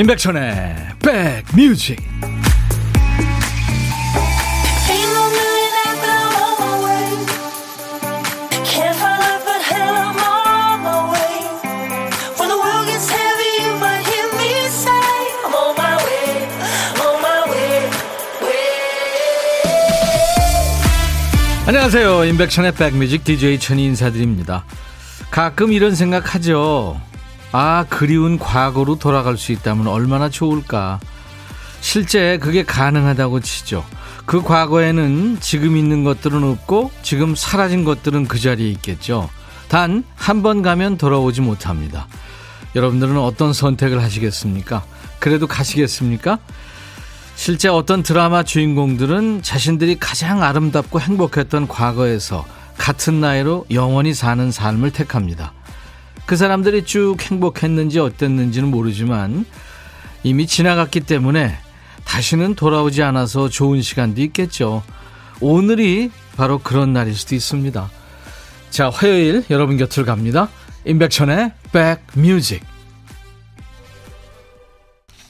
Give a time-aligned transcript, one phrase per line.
[0.00, 0.76] 임백천의
[1.54, 2.02] 백뮤직.
[21.66, 22.24] 안녕하세요.
[22.24, 23.22] 임백천의 백뮤직.
[23.24, 24.64] DJ 천이 인사드립니다.
[25.30, 27.09] 가끔 이런 생각하죠
[27.52, 31.00] 아, 그리운 과거로 돌아갈 수 있다면 얼마나 좋을까.
[31.80, 33.84] 실제 그게 가능하다고 치죠.
[34.26, 39.28] 그 과거에는 지금 있는 것들은 없고 지금 사라진 것들은 그 자리에 있겠죠.
[39.68, 42.06] 단, 한 번 가면 돌아오지 못합니다.
[42.76, 44.84] 여러분들은 어떤 선택을 하시겠습니까?
[45.18, 46.38] 그래도 가시겠습니까?
[47.34, 55.52] 실제 어떤 드라마 주인공들은 자신들이 가장 아름답고 행복했던 과거에서 같은 나이로 영원히 사는 삶을 택합니다.
[56.30, 59.44] 그 사람들이 쭉 행복했는지 어땠는지는 모르지만
[60.22, 61.58] 이미 지나갔기 때문에
[62.04, 64.84] 다시는 돌아오지 않아서 좋은 시간도 있겠죠.
[65.40, 67.90] 오늘이 바로 그런 날일 수도 있습니다.
[68.70, 70.48] 자, 화요일 여러분 곁을 갑니다.
[70.84, 71.50] 임백천의
[72.14, 72.62] 백뮤직.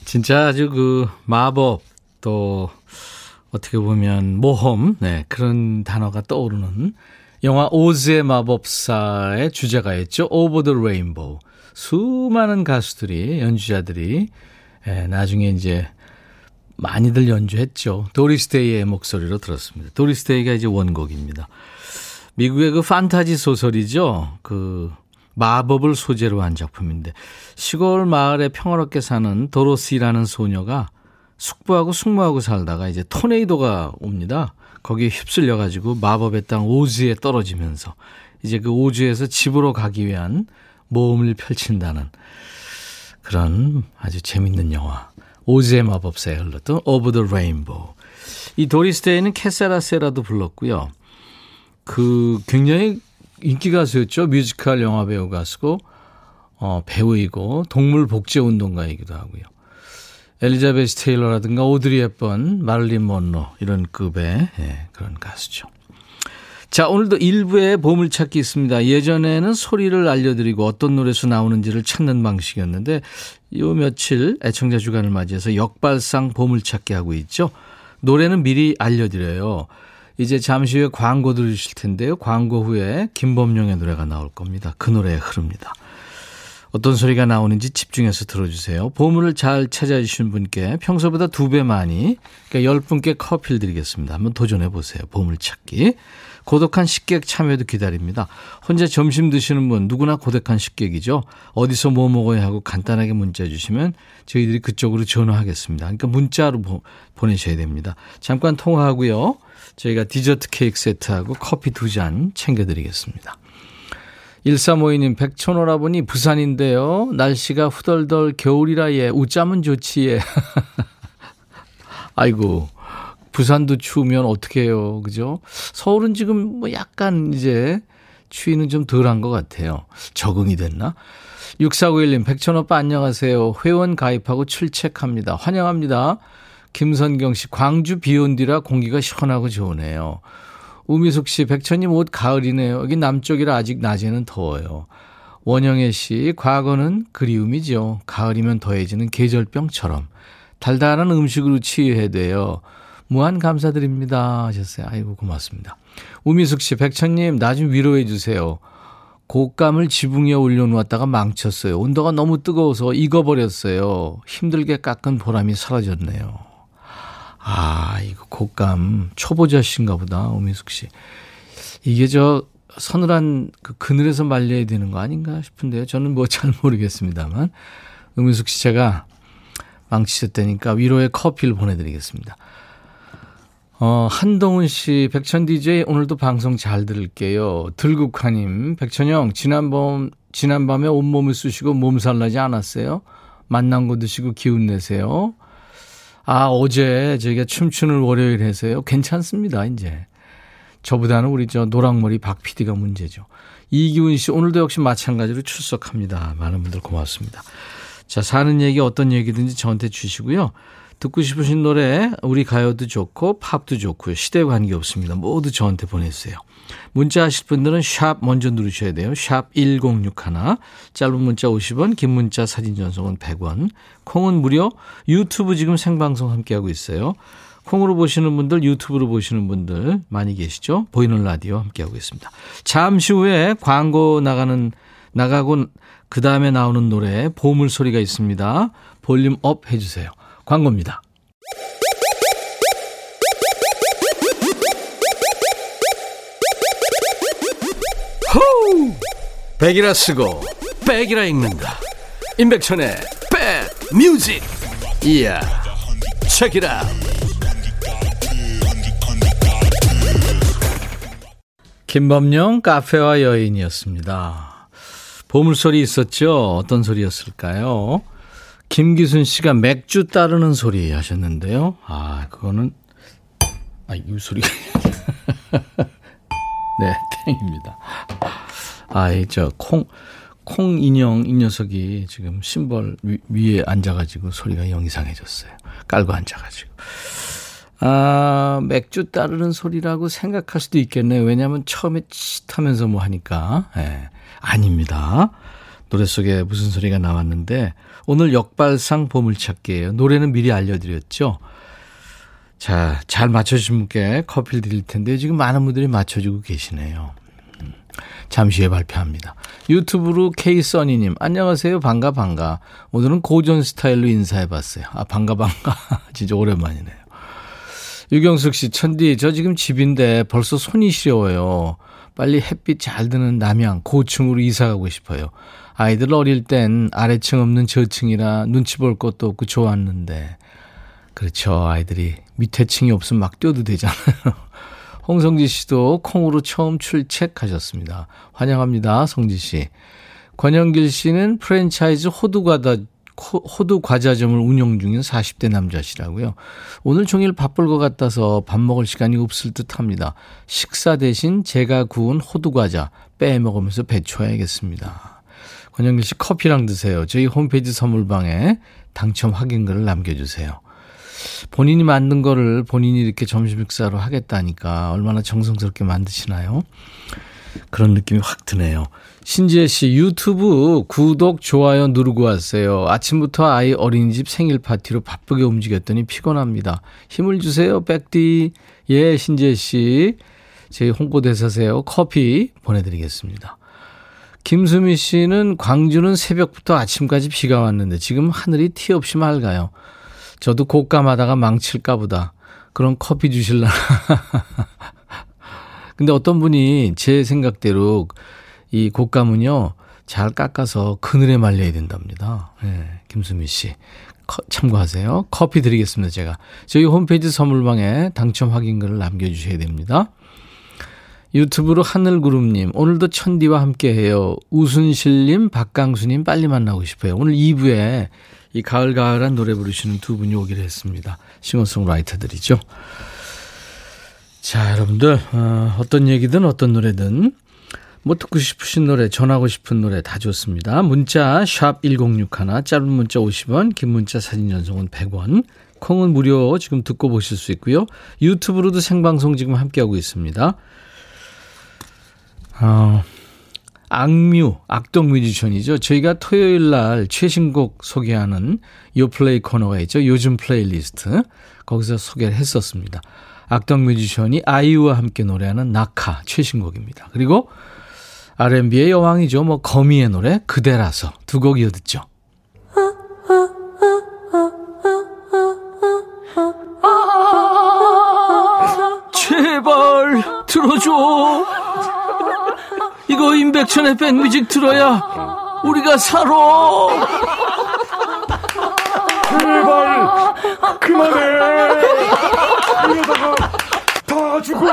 [0.04, 1.80] 진짜 아주 그 마법
[2.20, 2.68] 또
[3.52, 6.92] 어떻게 보면 모험 네, 그런 단어가 떠오르는
[7.42, 10.28] 영화 오즈의 마법사의 주제가였죠.
[10.30, 11.38] 오버 더 레인보우.
[11.72, 14.28] 수많은 가수들이 연주자들이
[14.86, 15.88] 예, 나중에 이제
[16.76, 18.08] 많이들 연주했죠.
[18.12, 19.90] 도리스데이의 목소리로 들었습니다.
[19.94, 21.48] 도리스데이가 이제 원곡입니다.
[22.34, 24.38] 미국의 그 판타지 소설이죠.
[24.42, 24.90] 그
[25.34, 27.12] 마법을 소재로 한 작품인데
[27.54, 30.88] 시골 마을에 평화롭게 사는 도로시라는 소녀가
[31.40, 34.54] 숙부하고 숙모하고 살다가 이제 토네이도가 옵니다.
[34.82, 37.94] 거기에 휩쓸려 가지고 마법의 땅 오즈에 떨어지면서
[38.42, 40.46] 이제 그 오즈에서 집으로 가기 위한
[40.88, 42.10] 모험을 펼친다는
[43.22, 45.08] 그런 아주 재밌는 영화.
[45.46, 47.94] 오즈의 마법사에 흘렀던 Over the Rainbow.
[48.56, 50.90] 이 도리스 데이는 Que Sera Sera도 불렀고요.
[51.84, 53.00] 그 굉장히
[53.42, 54.26] 인기 가수였죠.
[54.26, 55.78] 뮤지컬 영화 배우 가수고
[56.56, 59.42] 어, 배우이고 동물 복제 운동가이기도 하고요.
[60.42, 65.68] 엘리자베스 테일러라든가 오드리 헵번, 마를린 먼로 이런 급의 예, 그런 가수죠.
[66.70, 68.86] 자, 오늘도 일부에 보물찾기 있습니다.
[68.86, 73.02] 예전에는 소리를 알려드리고 어떤 노래에서 나오는지를 찾는 방식이었는데
[73.58, 77.50] 요 며칠 애청자 주간을 맞이해서 역발상 보물찾기 하고 있죠.
[78.00, 79.66] 노래는 미리 알려드려요.
[80.16, 82.16] 이제 잠시 후에 광고 들으실 텐데요.
[82.16, 84.74] 광고 후에 김범용의 노래가 나올 겁니다.
[84.78, 85.74] 그 노래 흐릅니다.
[86.72, 88.90] 어떤 소리가 나오는지 집중해서 들어주세요.
[88.90, 92.16] 보물을 잘 찾아주신 분께 평소보다 두 배 많이,
[92.48, 94.14] 그러니까 10분께 커피를 드리겠습니다.
[94.14, 95.02] 한번 도전해 보세요.
[95.10, 95.94] 보물 찾기.
[96.44, 98.28] 고독한 식객 참여도 기다립니다.
[98.66, 101.24] 혼자 점심 드시는 분 누구나 고독한 식객이죠.
[101.54, 103.92] 어디서 뭐 먹어야 하고 간단하게 문자 주시면
[104.26, 105.84] 저희들이 그쪽으로 전화하겠습니다.
[105.86, 106.82] 그러니까 문자로 보,
[107.16, 107.94] 보내셔야 됩니다.
[108.20, 109.38] 잠깐 통화하고요.
[109.76, 113.36] 저희가 디저트 케이크 세트하고 커피 두 잔 챙겨드리겠습니다.
[114.46, 117.10] 1352님, 백천오라보니 부산인데요.
[117.12, 120.20] 날씨가 후덜덜 겨울이라 예, 웃자면 좋지 예.
[122.16, 122.68] 아이고,
[123.32, 125.02] 부산도 추우면 어떻게 해요.
[125.02, 125.40] 그죠?
[125.72, 127.80] 서울은 지금 뭐 약간 이제
[128.30, 129.84] 추위는 좀 덜한 것 같아요.
[130.14, 130.94] 적응이 됐나?
[131.60, 133.54] 6491님, 백천오빠 안녕하세요.
[133.64, 135.34] 회원 가입하고 출첵합니다.
[135.36, 136.18] 환영합니다.
[136.72, 140.20] 김선경 씨, 광주 비 온 뒤라 공기가 시원하고 좋으네요.
[140.90, 142.80] 우미숙 씨, 백천님 옷 가을이네요.
[142.80, 144.86] 여기 남쪽이라 아직 낮에는 더워요.
[145.44, 148.00] 원영애 씨, 과거는 그리움이죠.
[148.06, 150.08] 가을이면 더해지는 계절병처럼.
[150.58, 152.60] 달달한 음식으로 치유해야 돼요.
[153.06, 154.46] 무한 감사드립니다.
[154.46, 154.88] 하셨어요.
[154.90, 155.76] 아이고, 고맙습니다.
[156.24, 158.58] 우미숙 씨, 백천님, 나 좀 위로해 주세요.
[159.28, 161.78] 곶감을 지붕 위에 올려놓았다가 망쳤어요.
[161.78, 164.16] 온도가 너무 뜨거워서 익어버렸어요.
[164.26, 166.49] 힘들게 깎은 보람이 사라졌네요.
[167.52, 170.86] 아, 이거 곶감 초보자신가 보다, 오민숙 씨.
[171.82, 172.44] 이게 저
[172.78, 175.86] 서늘한 그 그늘에서 말려야 되는 거 아닌가 싶은데요.
[175.86, 177.50] 저는 뭐 잘 모르겠습니다만.
[178.18, 179.06] 음민숙 씨 제가
[179.88, 182.36] 망치셨다니까 위로의 커피를 보내드리겠습니다.
[183.80, 187.70] 어, 한동훈 씨, 백천 DJ 오늘도 방송 잘 들을게요.
[187.76, 193.00] 들국화님, 백천영, 지난밤, 지난밤에 온몸을 쑤시고 몸살 나지 않았어요?
[193.48, 195.34] 만난 거 드시고 기운 내세요.
[196.32, 198.82] 아, 어제 저희가 춤추는 월요일 해서요.
[198.82, 200.06] 괜찮습니다, 이제.
[200.84, 203.26] 저보다는 우리 저 노랑머리 박 PD가 문제죠.
[203.70, 206.36] 이기훈 씨, 오늘도 역시 마찬가지로 출석합니다.
[206.38, 207.42] 많은 분들 고맙습니다.
[208.06, 210.52] 자, 사는 얘기 어떤 얘기든지 저한테 주시고요.
[211.00, 214.14] 듣고 싶으신 노래, 우리 가요도 좋고, 팝도 좋고요.
[214.14, 215.16] 시대 관계 없습니다.
[215.16, 216.38] 모두 저한테 보내주세요.
[216.92, 219.14] 문자 하실 분들은 샵 먼저 누르셔야 돼요.
[219.14, 220.56] 샵 1061.
[220.92, 223.70] 짧은 문자 50원, 긴 문자 사진 전송은 100원.
[224.04, 224.70] 콩은 무료.
[225.08, 227.14] 유튜브 지금 생방송 함께하고 있어요.
[227.64, 230.86] 콩으로 보시는 분들, 유튜브로 보시는 분들 많이 계시죠?
[230.90, 232.28] 보이는 라디오 함께하고 있습니다.
[232.64, 234.72] 잠시 후에 광고 나가는,
[235.12, 235.66] 나가고
[236.08, 238.70] 그 다음에 나오는 노래 보물 소리가 있습니다.
[239.02, 240.10] 볼륨 up 해주세요.
[240.44, 241.02] 광고입니다.
[248.32, 248.94] 호우!
[249.58, 250.42] 백이라 쓰고
[250.86, 251.78] 백이라 읽는다.
[252.38, 252.94] 임백천의
[253.32, 254.40] 백 뮤직.
[255.04, 255.40] 이야.
[256.28, 256.82] 책이라.
[261.88, 264.68] 김범용 카페와 여인이었습니다.
[265.26, 266.56] 보물소리 있었죠?
[266.56, 268.02] 어떤 소리였을까요?
[268.68, 271.76] 김기순 씨가 맥주 따르는 소리 하셨는데요.
[271.84, 272.72] 아, 그거는,
[273.88, 274.48] 아, 이 소리가.
[276.80, 276.96] 네,
[277.26, 277.78] 땡입니다.
[278.88, 279.84] 아, 이, 저, 콩,
[280.44, 282.96] 콩 인형, 이 녀석이 지금 심벌
[283.28, 285.52] 위, 에 앉아가지고 소리가 영 이상해졌어요.
[285.86, 286.70] 깔고 앉아가지고.
[287.80, 291.22] 아, 맥주 따르는 소리라고 생각할 수도 있겠네요.
[291.22, 293.70] 왜냐하면 처음에 칫 하면서 뭐 하니까.
[293.76, 294.08] 예.
[294.40, 295.30] 아닙니다.
[295.90, 297.74] 노래 속에 무슨 소리가 나왔는데,
[298.06, 299.92] 오늘 역발상 보물찾기예요.
[299.92, 301.38] 노래는 미리 알려드렸죠.
[302.60, 307.12] 자, 잘 맞춰주신 분께 커피를 드릴 텐데, 지금 많은 분들이 맞춰주고 계시네요.
[307.62, 307.72] 음,
[308.28, 309.34] 잠시 후에 발표합니다.
[309.70, 311.80] 유튜브로 K써니님, 안녕하세요.
[311.80, 312.60] 반가, 반가.
[312.92, 314.84] 오늘은 고전 스타일로 인사해봤어요.
[314.92, 315.74] 아, 반가, 반가.
[316.12, 316.94] 진짜 오랜만이네요.
[318.12, 321.78] 유경숙 씨, 천디, 저 지금 집인데 벌써 손이 시려워요.
[322.14, 325.30] 빨리 햇빛 잘 드는 남양, 고층으로 이사 가고 싶어요.
[325.72, 330.36] 아이들 어릴 땐 아래층 없는 저층이라 눈치 볼 것도 없고 좋았는데.
[331.14, 331.66] 그렇죠.
[331.66, 333.96] 아이들이 밑에 층이 없으면 막 뛰어도 되잖아요.
[335.06, 338.06] 홍성지 씨도 콩으로 처음 출첵하셨습니다.
[338.32, 339.06] 환영합니다.
[339.06, 339.68] 성지 씨.
[340.36, 342.76] 권영길 씨는 프랜차이즈 호두과다
[343.20, 346.34] 호두 과자점을 운영 중인 40대 남자시라고요.
[346.82, 350.14] 오늘 종일 바쁠 것 같아서 밥 먹을 시간이 없을 듯 합니다.
[350.46, 355.22] 식사 대신 제가 구운 호두 과자 빼 먹으면서 배쳐야겠습니다.
[355.72, 357.04] 권영길 씨 커피랑 드세요.
[357.04, 358.58] 저희 홈페이지 선물방에
[358.94, 360.60] 당첨 확인글을 남겨주세요.
[361.50, 366.62] 본인이 만든 거를 본인이 이렇게 점심 식사로 하겠다니까 얼마나 정성스럽게 만드시나요?
[367.70, 368.84] 그런 느낌이 확 드네요.
[369.24, 372.86] 신지혜 씨, 유튜브 구독, 좋아요 누르고 왔어요.
[372.88, 376.80] 아침부터 아이 어린이집 생일 파티로 바쁘게 움직였더니 피곤합니다.
[377.08, 378.52] 힘을 주세요, 백디.
[378.90, 380.16] 예, 신지혜 씨.
[380.70, 381.82] 저희 홍보대사세요.
[381.82, 383.58] 커피 보내드리겠습니다.
[384.44, 389.70] 김수미 씨는 광주는 새벽부터 아침까지 비가 왔는데 지금 하늘이 티 없이 맑아요.
[390.40, 392.32] 저도 곶감하다가 망칠까 보다.
[392.72, 393.72] 그럼 커피 주실라나.
[395.96, 398.08] 근데 어떤 분이 제 생각대로
[398.70, 399.74] 이 곶감은요,
[400.06, 402.52] 잘 깎아서 그늘에 말려야 된답니다.
[402.62, 403.74] 네, 김수미 씨.
[404.26, 405.26] 커, 참고하세요.
[405.30, 406.38] 커피 드리겠습니다, 제가.
[406.66, 410.10] 저희 홈페이지 선물방에 당첨 확인글을 남겨주셔야 됩니다.
[411.34, 414.36] 유튜브로 하늘구름님, 오늘도 천디와 함께 해요.
[414.50, 417.14] 우순실님, 박강수님 빨리 만나고 싶어요.
[417.16, 418.08] 오늘 2부에
[418.52, 421.18] 이 가을가을한 노래 부르시는 두 분이 오기로 했습니다.
[421.40, 422.58] 싱어송라이터들이죠.
[424.40, 427.32] 자, 여러분들, 어, 어떤 얘기든 어떤 노래든
[428.02, 430.82] 뭐 듣고 싶으신 노래, 전하고 싶은 노래 다 좋습니다.
[430.82, 435.44] 문자 샵 1061, 짧은 문자 50원, 긴 문자 사진 전송은 100원.
[435.78, 437.86] 콩은 무료 지금 듣고 보실 수 있고요.
[438.20, 440.56] 유튜브로도 생방송 지금 함께하고 있습니다.
[442.62, 443.04] 어,
[443.90, 445.78] 악뮤, 악동 뮤지션이죠.
[445.78, 448.60] 저희가 토요일 날 최신곡 소개하는
[448.96, 450.04] 요플레이 코너가 있죠.
[450.06, 451.22] 요즘 플레이리스트.
[451.66, 453.00] 거기서 소개를 했었습니다.
[453.48, 457.08] 악동 뮤지션이 아이유와 함께 노래하는 낙하 최신곡입니다.
[457.12, 457.48] 그리고
[458.36, 459.42] R&B의 여왕이죠.
[459.44, 462.02] 뭐 거미의 노래 그대라서 두 곡 이어듣죠.
[473.60, 475.02] 이거 임백천의 백뮤직 들어야
[475.62, 476.30] 우리가 살아.
[479.38, 480.34] 제발
[480.80, 481.20] 그만해.
[482.90, 483.34] 이러다가
[484.06, 484.66] 다 죽어.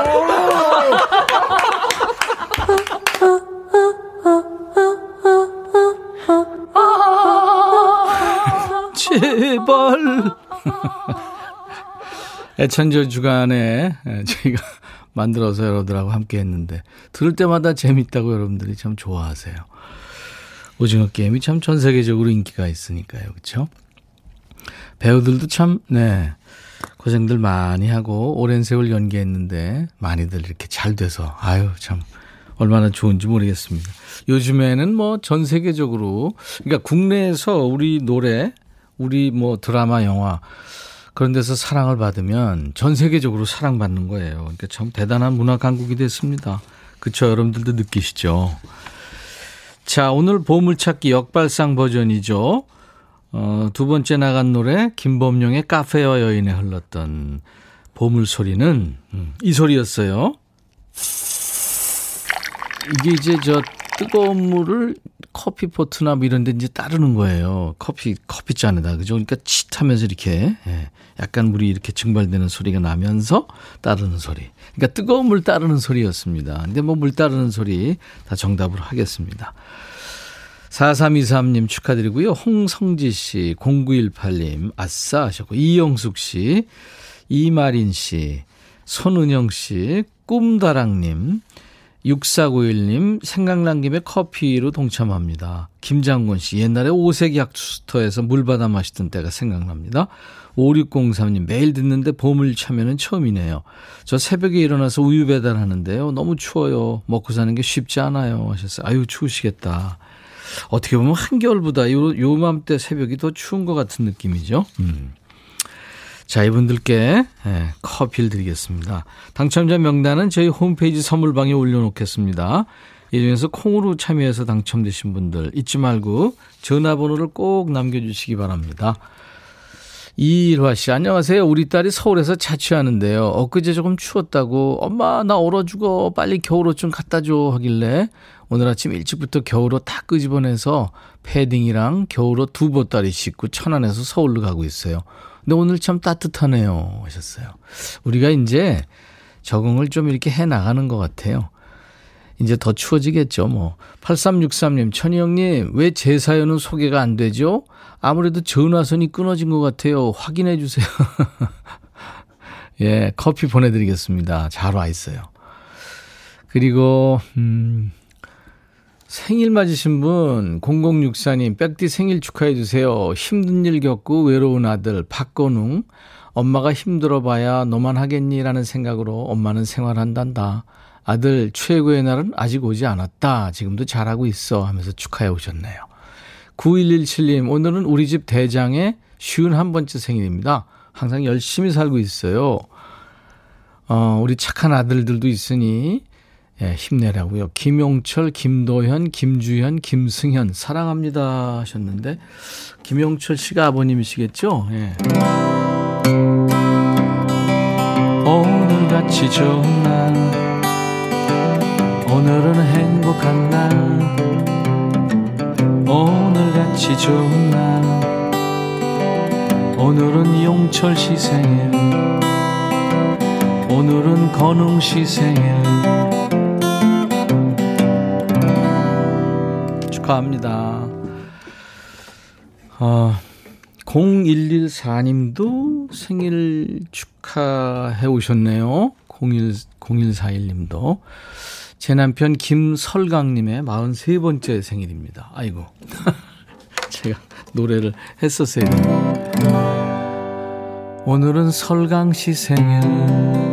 [8.94, 9.98] 제발.
[12.58, 14.62] 애천절 주간에 저희가
[15.18, 16.82] 만들어서 여러분들하고 함께 했는데
[17.12, 19.56] 들을 때마다 재밌다고 여러분들이 참 좋아하세요.
[20.78, 23.30] 오징어 게임이 참 전 세계적으로 인기가 있으니까요.
[23.32, 23.68] 그렇죠?
[25.00, 26.32] 배우들도 참 네.
[26.96, 32.00] 고생들 많이 하고 오랜 세월 연기했는데 많이들 이렇게 잘 돼서 아유 참
[32.56, 33.90] 얼마나 좋은지 모르겠습니다.
[34.28, 36.32] 요즘에는 뭐 전 세계적으로
[36.62, 38.52] 그러니까 국내에서 우리 노래,
[38.98, 40.40] 우리 뭐 드라마, 영화
[41.18, 44.36] 그런 데서 사랑을 받으면 전 세계적으로 사랑받는 거예요.
[44.36, 46.62] 그러니까 참 대단한 문화 강국이 됐습니다.
[47.00, 48.56] 그쵸 여러분들도 느끼시죠?
[49.84, 52.66] 자, 오늘 보물찾기 역발상 버전이죠.
[53.32, 57.40] 어, 두 번째 나간 노래 김범용의 카페와 여인에 흘렀던
[57.94, 60.34] 보물 소리는 음, 이 소리였어요.
[62.92, 63.60] 이게 이제 저
[63.98, 64.94] 뜨거운 물을
[65.32, 67.74] 커피 포트나 뭐 이런 데 이제 따르는 거예요.
[67.78, 68.96] 커피, 커피잔에다.
[68.96, 69.14] 그죠?
[69.14, 70.90] 그러니까 칫 하면서 이렇게, 예,
[71.20, 73.48] 약간 물이 이렇게 증발되는 소리가 나면서
[73.80, 74.50] 따르는 소리.
[74.74, 76.62] 그러니까 뜨거운 물 따르는 소리였습니다.
[76.64, 79.52] 근데 뭐 물 따르는 소리 다 정답으로 하겠습니다.
[80.70, 82.30] 4323님 축하드리고요.
[82.32, 86.66] 홍성지 씨, 0918님, 아싸 하셨고, 이영숙 씨,
[87.28, 88.42] 이마린 씨,
[88.84, 91.40] 손은영 씨, 꿈다랑님,
[92.04, 95.68] 6491님, 생각난 김에 커피로 동참합니다.
[95.80, 100.08] 김장곤 씨, 옛날에 오색 약수터에서 물 받아 마시던 때가 생각납니다.
[100.56, 103.62] 5603님, 매일 듣는데 보물 참여는 처음이네요.
[104.04, 106.12] 저 새벽에 일어나서 우유 배달하는데요.
[106.12, 107.02] 너무 추워요.
[107.06, 108.48] 먹고 사는 게 쉽지 않아요.
[108.50, 108.86] 하셨어요.
[108.86, 109.98] 아유, 추우시겠다.
[110.70, 114.64] 어떻게 보면 한겨울보다 요, 요맘때 새벽이 더 추운 것 같은 느낌이죠.
[114.80, 115.12] 음.
[116.28, 119.06] 자, 이분들께 네, 커피를 드리겠습니다.
[119.32, 122.66] 당첨자 명단은 저희 홈페이지 선물방에 올려놓겠습니다.
[123.12, 128.94] 이 중에서 콩으로 참여해서 당첨되신 분들 잊지 말고 전화번호를 꼭 남겨주시기 바랍니다.
[130.18, 131.46] 이일화 씨, 안녕하세요.
[131.46, 133.24] 우리 딸이 서울에서 자취하는데요.
[133.24, 136.12] 엊그제 조금 추웠다고, 엄마, 나 얼어 죽어.
[136.14, 137.52] 빨리 겨울옷 좀 갖다 줘.
[137.54, 138.10] 하길래,
[138.50, 140.92] 오늘 아침 일찍부터 겨울옷 다 끄집어내서
[141.22, 145.04] 패딩이랑 겨울옷 두 보따리 싣고 천안에서 서울로 가고 있어요.
[145.48, 147.00] 근데 오늘 참 따뜻하네요.
[147.04, 147.46] 하셨어요.
[148.04, 148.82] 우리가 이제
[149.40, 151.48] 적응을 좀 이렇게 해 나가는 것 같아요.
[152.38, 153.76] 이제 더 추워지겠죠, 뭐.
[154.02, 157.64] 8363님, 천희 형님, 왜 제 사연은 소개가 안 되죠?
[157.98, 160.10] 아무래도 전화선이 끊어진 것 같아요.
[160.10, 160.84] 확인해 주세요.
[162.82, 164.50] 예, 커피 보내드리겠습니다.
[164.50, 165.22] 잘 와 있어요.
[166.48, 167.90] 그리고, 음,
[169.08, 173.10] 생일 맞으신 분 0064님 백디 생일 축하해 주세요.
[173.14, 175.84] 힘든 일 겪고 외로운 아들 박건웅
[176.34, 180.66] 엄마가 힘들어 봐야 너만 하겠니라는 생각으로 엄마는 생활한단다.
[181.04, 183.50] 아들 최고의 날은 아직 오지 않았다.
[183.52, 185.86] 지금도 잘하고 있어 하면서 축하해 오셨네요.
[186.58, 190.66] 9117님 오늘은 우리 집 대장의 쉬운 한 번째 생일입니다.
[190.92, 192.58] 항상 열심히 살고 있어요.
[193.88, 196.04] 어, 우리 착한 아들들도 있으니
[196.60, 197.50] 예, 힘내라고요.
[197.54, 202.18] 김용철, 김도현, 김주현, 김승현 사랑합니다 하셨는데
[202.82, 204.68] 김용철 씨가 아버님이시겠죠?
[204.72, 204.92] 예.
[208.26, 210.12] 오늘같이 좋은 날
[212.10, 213.68] 오늘은 행복한 날
[215.88, 217.68] 오늘같이 좋은 날
[219.78, 221.70] 오늘은 용철 씨 생일
[223.70, 225.77] 오늘은 건웅 씨 생일
[230.08, 230.88] 축하합니다.
[232.78, 233.14] 어,
[233.84, 238.92] 0114님도 생일 축하해 오셨네요.
[239.20, 241.00] 01, 0141님도.
[241.78, 245.30] 제 남편 김설강님의 43번째 생일입니다.
[245.34, 245.66] 아이고.
[246.90, 247.20] 제가
[247.52, 248.64] 노래를 했었어요.
[251.04, 253.47] 오늘은 설강 씨 생일.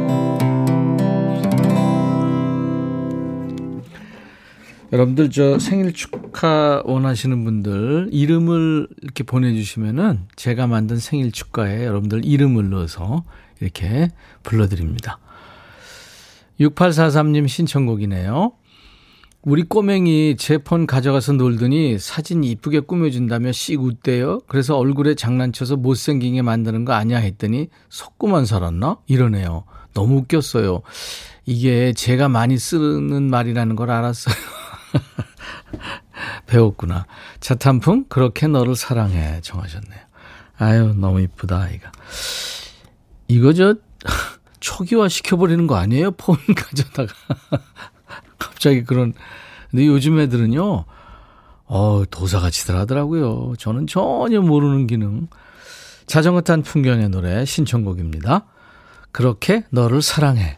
[4.96, 12.70] 여러분들 저 생일 축하 원하시는 분들 이름을 이렇게 보내주시면은 제가 만든 생일 축가에 여러분들 이름을
[12.70, 13.26] 넣어서
[13.60, 14.08] 이렇게
[14.44, 15.20] 불러드립니다.
[16.62, 18.54] 6843님 신청곡이네요.
[19.42, 24.40] 우리 꼬맹이 제 폰 가져가서 놀더니 사진 이쁘게 꾸며준다며 씩 웃대요.
[24.48, 29.00] 그래서 얼굴에 장난쳐서 못생기게 만드는 거 아니야 했더니 속구만 살았나?
[29.08, 29.66] 이러네요.
[29.94, 30.84] 너무 웃겼어요.
[31.46, 34.36] 이게 제가 많이 쓰는 말이라는 걸 알았어요.
[36.48, 37.06] 배웠구나.
[37.40, 40.00] 차탄풍 그렇게 너를 사랑해 정하셨네요.
[40.58, 41.92] 아유 너무 이쁘다 아이가.
[43.28, 43.76] 이거 저
[44.60, 46.12] 초기화 시켜버리는 거 아니에요?
[46.12, 47.14] 폰 가져다가
[48.40, 49.14] 갑자기 그런.
[49.70, 50.86] 근데 요즘 애들은요.
[51.68, 53.54] 어 도사같이들 하더라고요.
[53.58, 55.28] 저는 전혀 모르는 기능.
[56.06, 58.46] 자전거 탄 풍경의 노래 신청곡입니다.
[59.12, 60.58] 그렇게 너를 사랑해.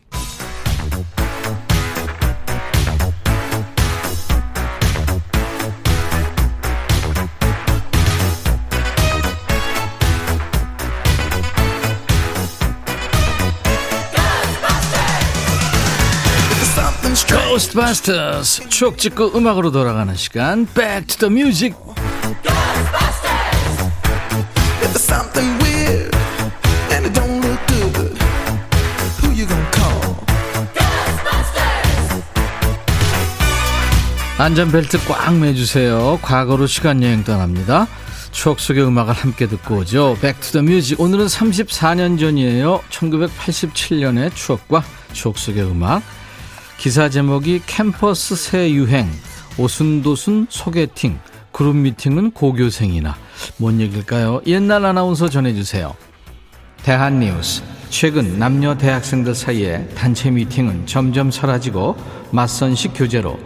[17.71, 21.75] Ghostbusters 추억 찍고 음악으로 돌아가는 시간 Back to the Music?
[34.37, 37.87] 안전벨트 꽉 매주세요 과거로 시간여행 떠납니다
[38.31, 44.83] 추억 속의 음악을 함께 듣고 오죠 Back to the Music 오늘은 34년 전이에요 1987년의 추억과
[45.13, 46.01] 추억 속의 음악
[46.81, 49.07] 기사 제목이 캠퍼스 새 유행
[49.59, 51.19] 오순도순 소개팅
[51.51, 53.15] 그룹 미팅은 고교생이나
[53.57, 54.41] 뭔 얘기일까요?
[54.47, 55.93] 옛날 아나운서 전해주세요.
[56.81, 57.61] 대한뉴스
[57.91, 61.97] 최근 남녀 대학생들 사이에 단체 미팅은 점점 사라지고
[62.31, 63.39] 맞선식 교제로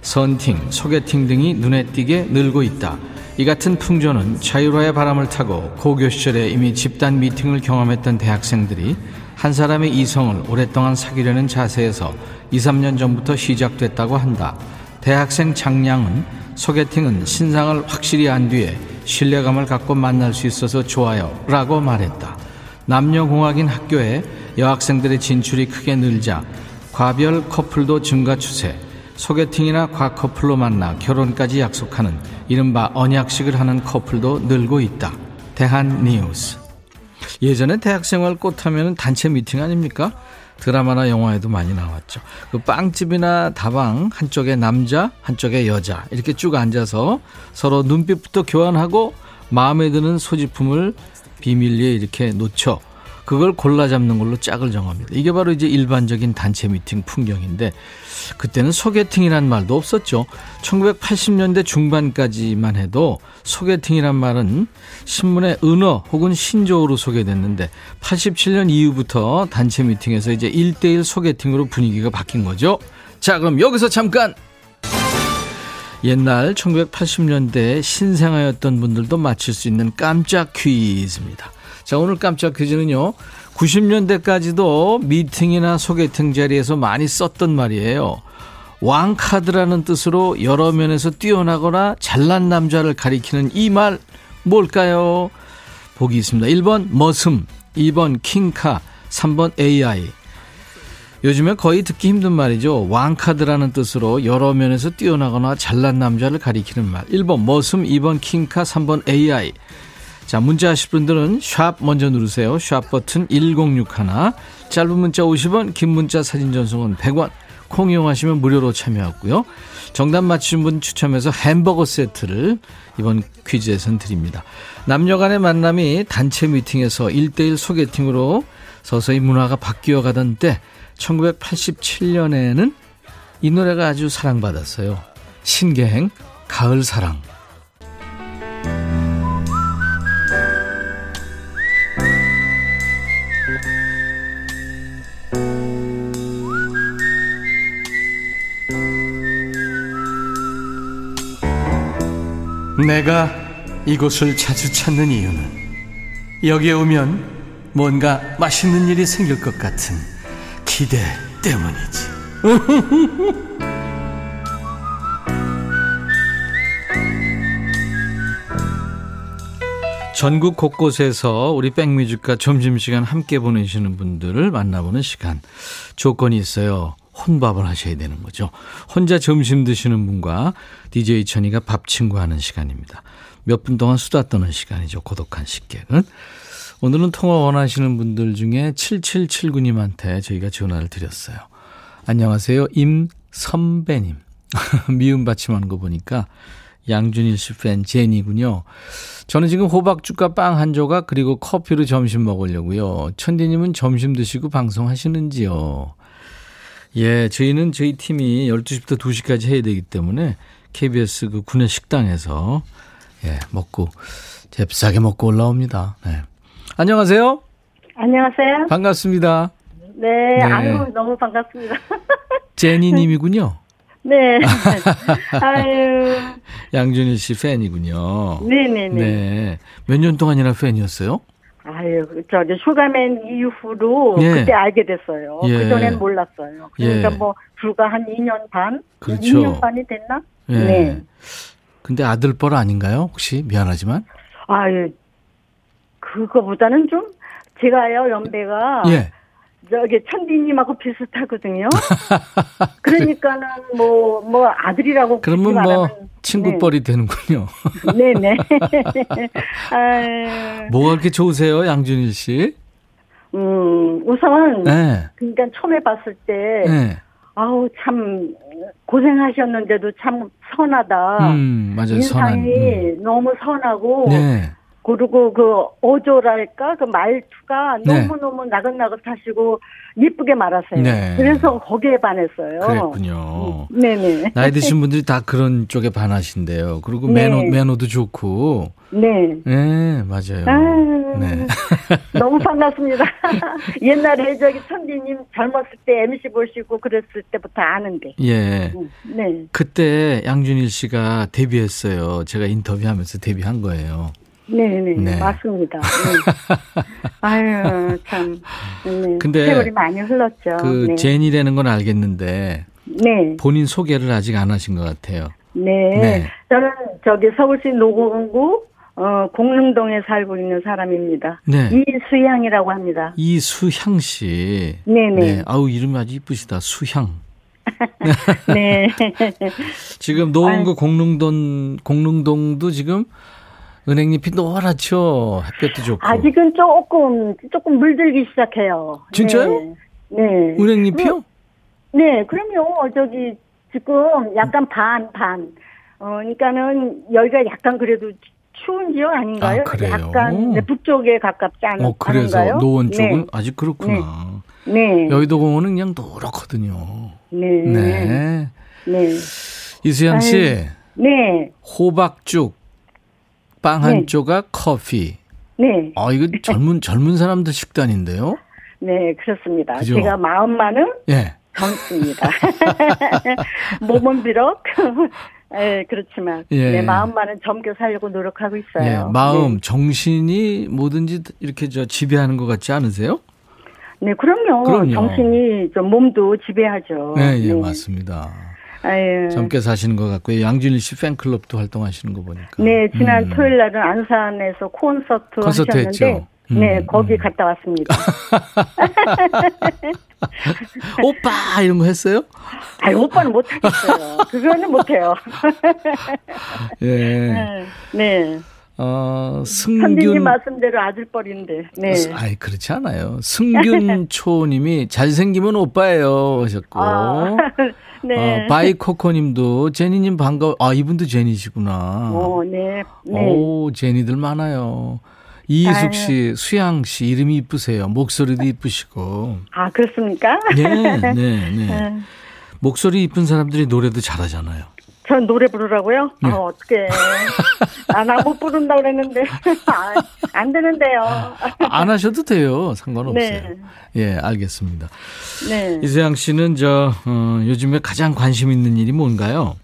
[0.00, 2.98] 선팅, 소개팅 등이 눈에 띄게 늘고 있다.
[3.36, 8.96] 이 같은 풍조는 자유로의 바람을 타고 고교 시절에 이미 집단 미팅을 경험했던 대학생들이
[9.34, 12.12] 한 사람의 이성을 오랫동안 사귀려는 자세에서
[12.50, 14.56] 2, 3년 전부터 시작됐다고 한다.
[15.00, 16.24] 대학생 장량은
[16.56, 22.36] 소개팅은 신상을 확실히 안 뒤에 신뢰감을 갖고 만날 수 있어서 좋아요 라고 말했다.
[22.84, 24.22] 남녀공학인 학교에
[24.58, 26.44] 여학생들의 진출이 크게 늘자
[26.92, 28.76] 과별 커플도 증가 추세
[29.20, 35.12] 소개팅이나 과커플로 만나 결혼까지 약속하는 이른바 언약식을 하는 커플도 늘고 있다.
[35.54, 36.56] 대한뉴스
[37.42, 40.12] 예전에 대학생활 꽃하면 단체 미팅 아닙니까?
[40.58, 42.20] 드라마나 영화에도 많이 나왔죠.
[42.50, 47.20] 그 빵집이나 다방 한쪽에 남자, 한쪽에 여자 이렇게 쭉 앉아서
[47.52, 49.12] 서로 눈빛부터 교환하고
[49.50, 50.94] 마음에 드는 소지품을
[51.40, 52.80] 비밀리에 이렇게 놓쳐
[53.30, 55.10] 그걸 골라 잡는 걸로 짝을 정합니다.
[55.12, 57.70] 이게 바로 이제 일반적인 단체 미팅 풍경인데
[58.38, 60.26] 그때는 소개팅이란 말도 없었죠.
[60.62, 64.66] 1980년대 중반까지만 해도 소개팅이란 말은
[65.04, 72.80] 신문의 은어 혹은 신조어로 소개됐는데 87년 이후부터 단체 미팅에서 이제 1대1 소개팅으로 분위기가 바뀐 거죠.
[73.20, 74.34] 자, 그럼 여기서 잠깐
[76.02, 81.52] 옛날 1980년대 신생아였던 분들도 맞힐 수 있는 깜짝 퀴즈입니다.
[81.84, 83.14] 자, 오늘 깜짝 퀴즈는요.
[83.54, 88.22] 90년대까지도 미팅이나 소개팅 자리에서 많이 썼던 말이에요.
[88.80, 93.98] 왕카드라는 뜻으로 여러 면에서 뛰어나거나 잘난 남자를 가리키는 이 말
[94.42, 95.30] 뭘까요?
[95.96, 96.48] 보기 있습니다.
[96.48, 100.06] 1번 머슴, 2번 킹카, 3번 AI.
[101.22, 102.88] 요즘에 거의 듣기 힘든 말이죠.
[102.88, 107.04] 왕카드라는 뜻으로 여러 면에서 뛰어나거나 잘난 남자를 가리키는 말.
[107.08, 109.52] 1번 머슴, 2번 킹카, 3번 AI.
[110.30, 112.56] 자, 문자 하실 분들은 샵 먼저 누르세요.
[112.60, 113.84] 샵 버튼 1061.
[114.68, 117.30] 짧은 문자 50원, 긴 문자 사진 전송은 100원.
[117.66, 119.44] 콩 이용하시면 무료로 참여하고요.
[119.92, 122.60] 정답 맞추신 분 추첨해서 햄버거 세트를
[123.00, 124.44] 이번 퀴즈에선 드립니다.
[124.84, 128.44] 남녀 간의 만남이 단체 미팅에서 1대1 소개팅으로
[128.84, 130.60] 서서히 문화가 바뀌어 가던 때
[130.96, 132.72] 1987년에는
[133.42, 134.96] 이 노래가 아주 사랑받았어요.
[135.42, 136.10] 신계행
[136.46, 137.20] 가을 사랑.
[152.86, 153.30] 내가
[153.86, 155.60] 이곳을 자주 찾는 이유는
[156.44, 157.40] 여기에 오면
[157.72, 159.96] 뭔가 맛있는 일이 생길 것 같은
[160.64, 160.98] 기대
[161.42, 162.10] 때문이지.
[170.20, 175.40] 전국 곳곳에서 우리 백뮤직과 점심시간 함께 보내시는 분들을 만나보는 시간.
[175.96, 176.94] 조건이 있어요.
[177.26, 178.50] 혼밥을 하셔야 되는 거죠.
[178.94, 180.54] 혼자 점심 드시는 분과
[180.90, 183.02] DJ 천이가 밥 친구하는 시간입니다.
[183.44, 185.00] 몇 분 동안 수다 떠는 시간이죠.
[185.02, 186.02] 고독한 식객은.
[186.82, 191.36] 오늘은 통화 원하시는 분들 중에 7779님한테 저희가 전화를 드렸어요.
[192.06, 192.66] 안녕하세요.
[192.72, 194.16] 임선배님.
[194.98, 196.26] 미음 받침하는 거 보니까
[196.88, 198.64] 양준일 씨 팬 제니군요.
[199.26, 203.10] 저는 지금 호박죽과 빵 한 조각 그리고 커피로 점심 먹으려고요.
[203.16, 205.94] 천디님은 점심 드시고 방송하시는지요?
[206.96, 210.36] 예, 저희는 저희 팀이 12시부터 2시까지 해야 되기 때문에
[210.72, 212.62] KBS 그 구내 식당에서
[213.24, 213.88] 예, 먹고
[214.50, 215.96] 잽싸게 먹고 올라옵니다.
[216.04, 216.22] 네.
[216.76, 217.40] 안녕하세요.
[217.94, 218.66] 안녕하세요.
[218.68, 219.50] 반갑습니다.
[219.96, 220.42] 네, 네.
[220.42, 221.74] 아유, 너무 반갑습니다.
[222.56, 223.56] 제니 님이군요.
[224.02, 224.16] 네.
[225.42, 226.16] 아유,
[226.72, 228.40] 양준일 씨 팬이군요.
[228.48, 228.88] 네네네.
[228.94, 229.58] 네.
[229.86, 231.20] 몇 년 동안이나 팬이었어요?
[231.64, 234.30] 아유, 저기 슈가맨 이후로 예.
[234.30, 235.40] 그때 알게 됐어요.
[235.44, 235.58] 예.
[235.58, 236.70] 그전엔 몰랐어요.
[236.72, 237.16] 그러니까 예.
[237.16, 238.82] 뭐 불과 한 2년 반?
[238.98, 239.20] 그렇죠.
[239.20, 240.20] 2년 반이 됐나?
[240.48, 240.58] 예.
[240.58, 241.00] 네.
[241.82, 243.10] 근데 아들뻘 아닌가요?
[243.12, 244.04] 혹시 미안하지만.
[244.46, 244.90] 아유,
[246.00, 247.06] 그거보다는 좀
[247.60, 249.12] 제가요, 연배가 예.
[249.70, 251.68] 저기 천디님하고 비슷하거든요.
[252.82, 257.46] 그러니까는 뭐, 뭐 아들이라고 그러면 뭐 말하면 친구뻘이 되는군요.
[257.96, 258.36] 네네.
[259.72, 262.54] 아유, 뭐가 그렇게 좋으세요, 양준일 씨?
[263.34, 265.04] 음, 우선, 네.
[265.14, 266.32] 그러니까 처음에 봤을 때,
[266.66, 266.96] 네.
[267.36, 268.34] 아우, 참,
[268.86, 271.30] 고생하셨는데도 참 선하다.
[271.30, 271.94] 음, 맞아요.
[271.94, 272.38] 인상이 선한.
[272.38, 273.02] 음.
[273.04, 274.50] 너무 선하고, 네.
[274.82, 275.42] 그리고 그
[275.82, 278.06] 어조랄까, 그 말투가 네.
[278.06, 279.60] 너무 너무 나긋나긋 하시고,
[279.96, 280.82] 예쁘게 말하세요.
[280.82, 281.14] 네.
[281.16, 282.60] 그래서 거기에 반했어요.
[282.60, 283.66] 그랬군요.
[283.70, 284.32] 음, 네네.
[284.34, 286.80] 나이 드신 분들이 다 그런 쪽에 반하신대요.
[286.82, 287.28] 그리고 네.
[287.28, 288.72] 매너, 매너도 좋고.
[288.90, 289.36] 네.
[289.44, 290.44] 네, 맞아요.
[290.46, 291.46] 아유, 네.
[292.18, 293.04] 너무 반갑습니다.
[293.82, 298.14] 옛날에 저기 천디님 젊었을 때 MC 보시고 그랬을 때부터 아는데.
[298.20, 298.72] 예.
[298.74, 299.44] 음, 네.
[299.52, 302.24] 그때 양준일 씨가 데뷔했어요.
[302.24, 304.12] 제가 인터뷰하면서 데뷔한 거예요.
[304.50, 304.94] 네네.
[304.94, 305.18] 네.
[305.18, 305.78] 맞습니다.
[305.78, 306.82] 네.
[307.20, 308.40] 아유, 참.
[308.84, 309.18] 네.
[309.18, 310.56] 근데 세월이 많이 흘렀죠.
[310.60, 310.94] 그 네.
[310.96, 313.36] 제니라는 건 알겠는데 네.
[313.38, 315.28] 본인 소개를 아직 안 하신 것 같아요.
[315.52, 315.72] 네.
[315.72, 316.26] 네.
[316.48, 316.70] 저는
[317.04, 318.64] 저기 서울시 노원구
[318.96, 321.40] 어, 공릉동에 살고 있는 사람입니다.
[321.46, 321.70] 네.
[321.72, 323.14] 이수향이라고 합니다.
[323.16, 324.76] 이수향 씨.
[324.84, 325.44] 네네.
[325.46, 326.60] 아우 이름이 아주 이쁘시다.
[326.60, 327.08] 수향.
[328.52, 328.88] 네.
[329.98, 333.04] 지금 노원구 공릉동 공릉동도 지금
[333.88, 335.42] 은행잎이 노랗죠.
[335.46, 336.06] 햇볕도 좋고.
[336.06, 339.00] 아직은 조금 조금 물들기 시작해요.
[339.12, 339.48] 진짜요?
[339.48, 339.74] 네.
[340.10, 340.56] 네.
[340.58, 341.24] 은행잎이요?
[341.92, 342.90] 네, 그럼요.
[342.94, 343.34] 저기
[343.72, 343.94] 지금
[344.36, 345.52] 약간 반 반.
[345.98, 348.10] 어, 그러니까는 여기가 약간 그래도
[348.52, 349.60] 추운 지역 아닌가요?
[349.60, 349.92] 아, 그래요?
[349.92, 352.58] 약간 네, 북쪽에 가깝지 않, 어 그래서 않은가요?
[352.58, 354.42] 노원 쪽은 아직 그렇구나.
[354.66, 355.08] 네.
[355.08, 357.12] 여의도 공원은 그냥 노랗거든요.
[357.30, 357.46] 네.
[357.62, 358.48] 네.
[358.86, 359.08] 네.
[359.84, 361.50] 이수양 씨 네.
[361.78, 362.54] 호박죽
[363.62, 364.06] 빵한 네.
[364.06, 365.16] 조각 커피.
[365.56, 365.92] 네.
[365.96, 368.36] 아 이거 젊은 젊은 사람들 식단인데요.
[368.80, 369.74] 네, 그렇습니다.
[369.74, 369.94] 그죠?
[369.96, 371.34] 제가 마음만은 예.
[371.56, 372.30] 젊습니다.
[373.86, 374.62] 몸은 비록
[375.54, 376.70] 예, 그렇지만 예.
[376.70, 378.84] 네, 마음만은 젊게 살려고 노력하고 있어요.
[378.84, 383.20] 예, 마음, 정신이 뭐든지 이렇게 저 지배하는 것 같지 않으세요?
[384.00, 384.62] 네, 네 그럼요.
[384.62, 384.92] 그럼요.
[384.92, 387.14] 정신이 좀 몸도 지배하죠.
[387.16, 388.30] 네, 예, 맞습니다.
[388.82, 389.28] 아유.
[389.30, 390.42] 젊게 사시는 것 같고요.
[390.42, 392.48] 양준일 씨 팬클럽도 활동하시는 거 보니까.
[392.58, 393.30] 네, 지난 음.
[393.34, 396.26] 토요일 날은 안산에서 콘서트, 콘서트 하셨는데 했죠?
[396.52, 396.86] 음, 네, 음.
[396.86, 397.94] 거기 갔다 왔습니다.
[401.02, 402.22] 오빠 이런 거 했어요?
[402.80, 404.18] 아니, 오빠는 못 하겠어요.
[404.30, 405.14] 그거는 못 해요.
[406.82, 406.86] 예.
[406.86, 407.64] 네.
[407.92, 408.40] 네.
[408.82, 411.68] 어, 선생님 승균 말씀대로 아들뻘인데.
[411.76, 411.92] 네.
[412.14, 413.18] 아이 그렇지 않아요.
[413.22, 417.36] 승균 초님이 잘생기면 오빠예요 하셨고 아,
[418.02, 418.44] 네.
[418.44, 420.56] 어, 바이코코님도 제니님 반가워.
[420.58, 422.10] 아 이분도 제니시구나.
[422.14, 422.82] 어, 네.
[423.04, 423.32] 네.
[423.32, 425.00] 오 제니들 많아요.
[425.48, 427.88] 이희숙 씨, 수양 씨 이름이 이쁘세요.
[427.88, 429.38] 목소리도 이쁘시고.
[429.52, 430.38] 아, 그렇습니까?
[430.54, 431.50] 네, 네, 네.
[431.50, 431.96] 네.
[432.60, 434.64] 목소리 이쁜 사람들이 노래도 잘하잖아요.
[435.10, 436.10] 전 노래 부르라고요?
[436.22, 436.30] 네.
[436.30, 436.88] 아, 어떡해.
[437.92, 439.22] 아, 나 못 부른다 그랬는데.
[439.66, 439.94] 아,
[440.32, 441.02] 안 되는데요.
[441.58, 442.74] 안 하셔도 돼요.
[442.76, 443.18] 상관없어요.
[443.18, 443.56] 네.
[443.96, 444.86] 예, 알겠습니다.
[445.48, 445.80] 네.
[445.82, 449.56] 이수양 씨는 저 어, 요즘에 가장 관심 있는 일이 뭔가요?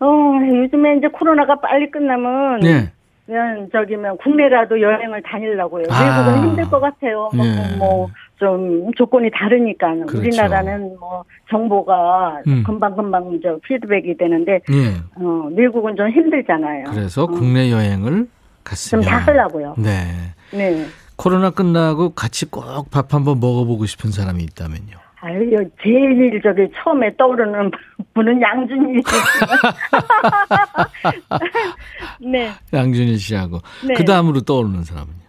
[0.00, 0.06] 어,
[0.46, 2.60] 요즘에 이제 코로나가 빨리 끝나면.
[2.60, 2.92] 네.
[3.24, 5.86] 그냥 저기 면 국내라도 여행을 다니려고요.
[5.90, 6.18] 아.
[6.28, 7.30] 외국은 힘들 것 같아요.
[7.34, 7.76] 뭐, 예.
[7.78, 9.94] 뭐, 좀 조건이 다르니까.
[10.06, 10.18] 그렇죠.
[10.18, 12.62] 우리나라는 뭐 정보가 음.
[12.64, 14.88] 금방금방 저 피드백이 되는데, 예.
[15.16, 16.84] 어, 미국은 좀 힘들잖아요.
[16.90, 18.28] 그래서 국내 여행을 좀
[18.64, 19.74] 갔으면 다 하려고요.
[19.78, 20.04] 네.
[20.52, 20.84] 네.
[21.16, 24.98] 코로나 끝나고 같이 꼭 밥 한번 먹어보고 싶은 사람이 있다면요.
[25.20, 27.70] 아유, 제일 저기 처음에 떠오르는
[28.14, 29.00] 분은 양준이.
[32.20, 32.50] 네.
[32.72, 33.94] 양준일 씨하고 네.
[33.94, 35.25] 그 다음으로 떠오르는 사람은요.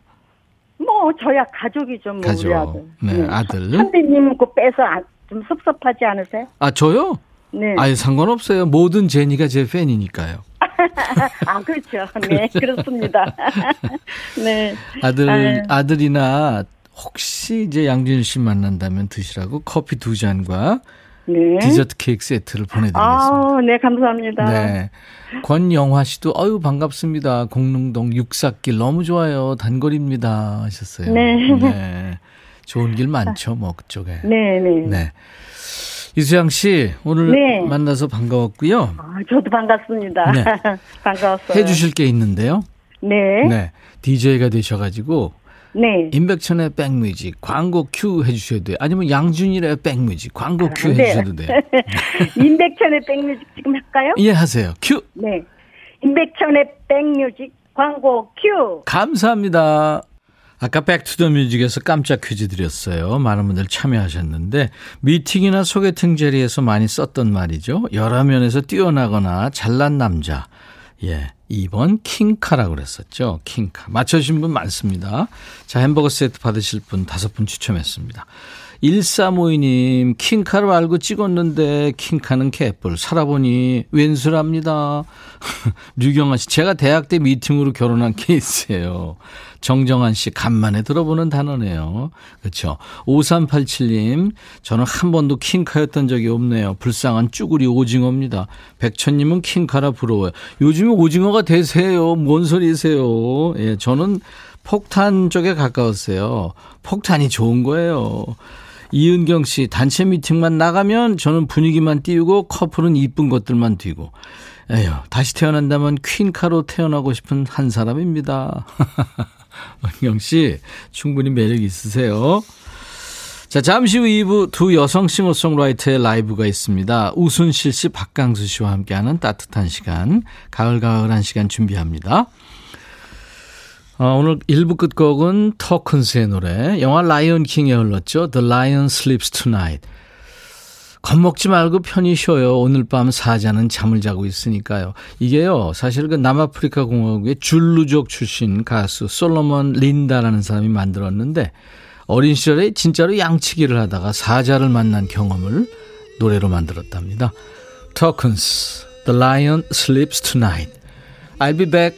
[0.87, 2.45] 뭐, 저야 가족이죠, 뭐, 가족.
[2.47, 2.83] 우리 아들.
[3.03, 3.71] 네, 아들.
[3.71, 6.47] 선배님 그 빼서 아- 좀 섭섭하지 않으세요?
[6.59, 7.17] 아 저요?
[7.51, 7.75] 네.
[7.77, 8.65] 아예 상관없어요.
[8.65, 10.37] 모든 제니가 제 팬이니까요.
[11.45, 12.05] 아, 그렇죠.
[12.29, 13.35] 네, 그렇습니다.
[14.43, 14.73] 네.
[15.01, 15.61] 아들, 아유.
[15.67, 16.63] 아들이나
[16.95, 20.81] 혹시 이제 양준일 씨 만난다면 드시라고 커피 두 잔과
[21.27, 21.59] 네.
[21.59, 22.97] 디저트 케이크 세트를 보내드리겠습니다.
[22.99, 24.45] 아, 네, 감사합니다.
[24.45, 24.89] 네.
[25.43, 27.45] 권영화 씨도 어유 반갑습니다.
[27.45, 29.55] 공릉동 육삭길 너무 좋아요.
[29.55, 31.13] 단거리입니다 하셨어요.
[31.13, 32.17] 네.
[32.65, 34.19] 좋은 길 많죠, 뭐 그쪽에.
[34.23, 34.87] 네, 네.
[34.87, 35.11] 네.
[36.15, 37.61] 이수양 씨 오늘 네.
[37.61, 38.95] 만나서 반가웠고요.
[38.97, 40.31] 아, 저도 반갑습니다.
[40.31, 40.43] 네.
[41.03, 41.59] 반가웠어요.
[41.59, 42.63] 해주실 게 있는데요.
[43.01, 43.15] 네.
[43.43, 43.47] 네.
[43.47, 43.71] 네.
[44.01, 45.33] DJ가 되셔가지고
[46.11, 48.77] 임백천의 백뮤직 광고 큐 해주셔도 돼요.
[48.79, 51.03] 아니면 양준일의 백뮤직 광고 큐 네.
[51.03, 51.49] 해주셔도 돼요.
[52.37, 54.13] 임백천의 백뮤직 지금 할까요?
[54.17, 54.73] 예, 하세요.
[54.81, 55.01] 큐.
[55.13, 55.43] 네.
[56.03, 58.81] 임백천의 백뮤직 광고 큐.
[58.85, 60.01] 감사합니다.
[60.59, 63.19] 아까 백투더뮤직에서 깜짝 퀴즈 드렸어요.
[63.19, 64.69] 많은 분들 참여하셨는데
[65.01, 67.83] 미팅이나 소개팅 자리에서 많이 썼던 말이죠.
[67.93, 70.47] 여러 면에서 뛰어나거나 잘난 남자.
[71.03, 71.27] 예.
[71.49, 73.39] 2번 킹카라고 그랬었죠.
[73.45, 73.85] 킹카.
[73.89, 75.27] 맞춰주신 분 많습니다.
[75.65, 78.25] 자, 햄버거 세트 받으실 분 다섯 분 추첨했습니다.
[78.83, 82.97] 1352님, 킹카를 알고 찍었는데, 킹카는 개뿔.
[82.97, 85.03] 살아보니 왼수랍니다.
[85.97, 89.17] 류경아 씨, 제가 대학 때 미팅으로 결혼한 케이스예요.
[89.61, 92.11] 정정한 씨, 간만에 들어보는 단어네요.
[92.41, 92.77] 그렇죠.
[93.05, 96.75] 5387님, 저는 한 번도 킹카였던 적이 없네요.
[96.75, 98.47] 불쌍한 쭈구리 오징어입니다.
[98.79, 100.31] 백천님은 킹카라 부러워요.
[100.61, 102.15] 요즘에 오징어가 대세예요.
[102.15, 103.55] 뭔 소리세요?
[103.57, 104.21] 예, 저는
[104.63, 106.53] 폭탄 쪽에 가까웠어요.
[106.83, 108.25] 폭탄이 좋은 거예요.
[108.91, 114.11] 이은경 씨, 단체 미팅만 나가면 저는 분위기만 띄우고 커플은 이쁜 것들만 띄고.
[114.69, 118.65] 에휴, 다시 태어난다면 퀸카로 태어나고 싶은 한 사람입니다.
[120.03, 120.59] 은경 씨,
[120.91, 122.41] 충분히 매력 있으세요.
[123.47, 127.13] 자, 잠시 후 2부 두 여성 싱어송라이터의 라이브가 있습니다.
[127.15, 132.27] 우순실 씨, 박강수 씨와 함께하는 따뜻한 시간, 가을가을한 시간 준비합니다.
[133.99, 138.29] 어, 오늘 1부 끝곡은 터큰스의 노래, 영화 라이언 킹에 흘렀죠.
[138.29, 139.87] The Lion Sleeps Tonight.
[141.01, 142.59] 겁먹지 말고 편히 쉬어요.
[142.59, 144.93] 오늘 밤 사자는 잠을 자고 있으니까요.
[145.19, 151.51] 이게요, 사실 그 남아프리카 공화국의 줄루족 출신 가수 솔로몬 린다라는 사람이 만들었는데,
[152.05, 155.67] 어린 시절에 진짜로 양치기를 하다가 사자를 만난 경험을
[156.19, 157.31] 노래로 만들었답니다.
[157.95, 160.71] 터큰스, The Lion Sleeps Tonight.
[161.39, 161.97] I'll be back.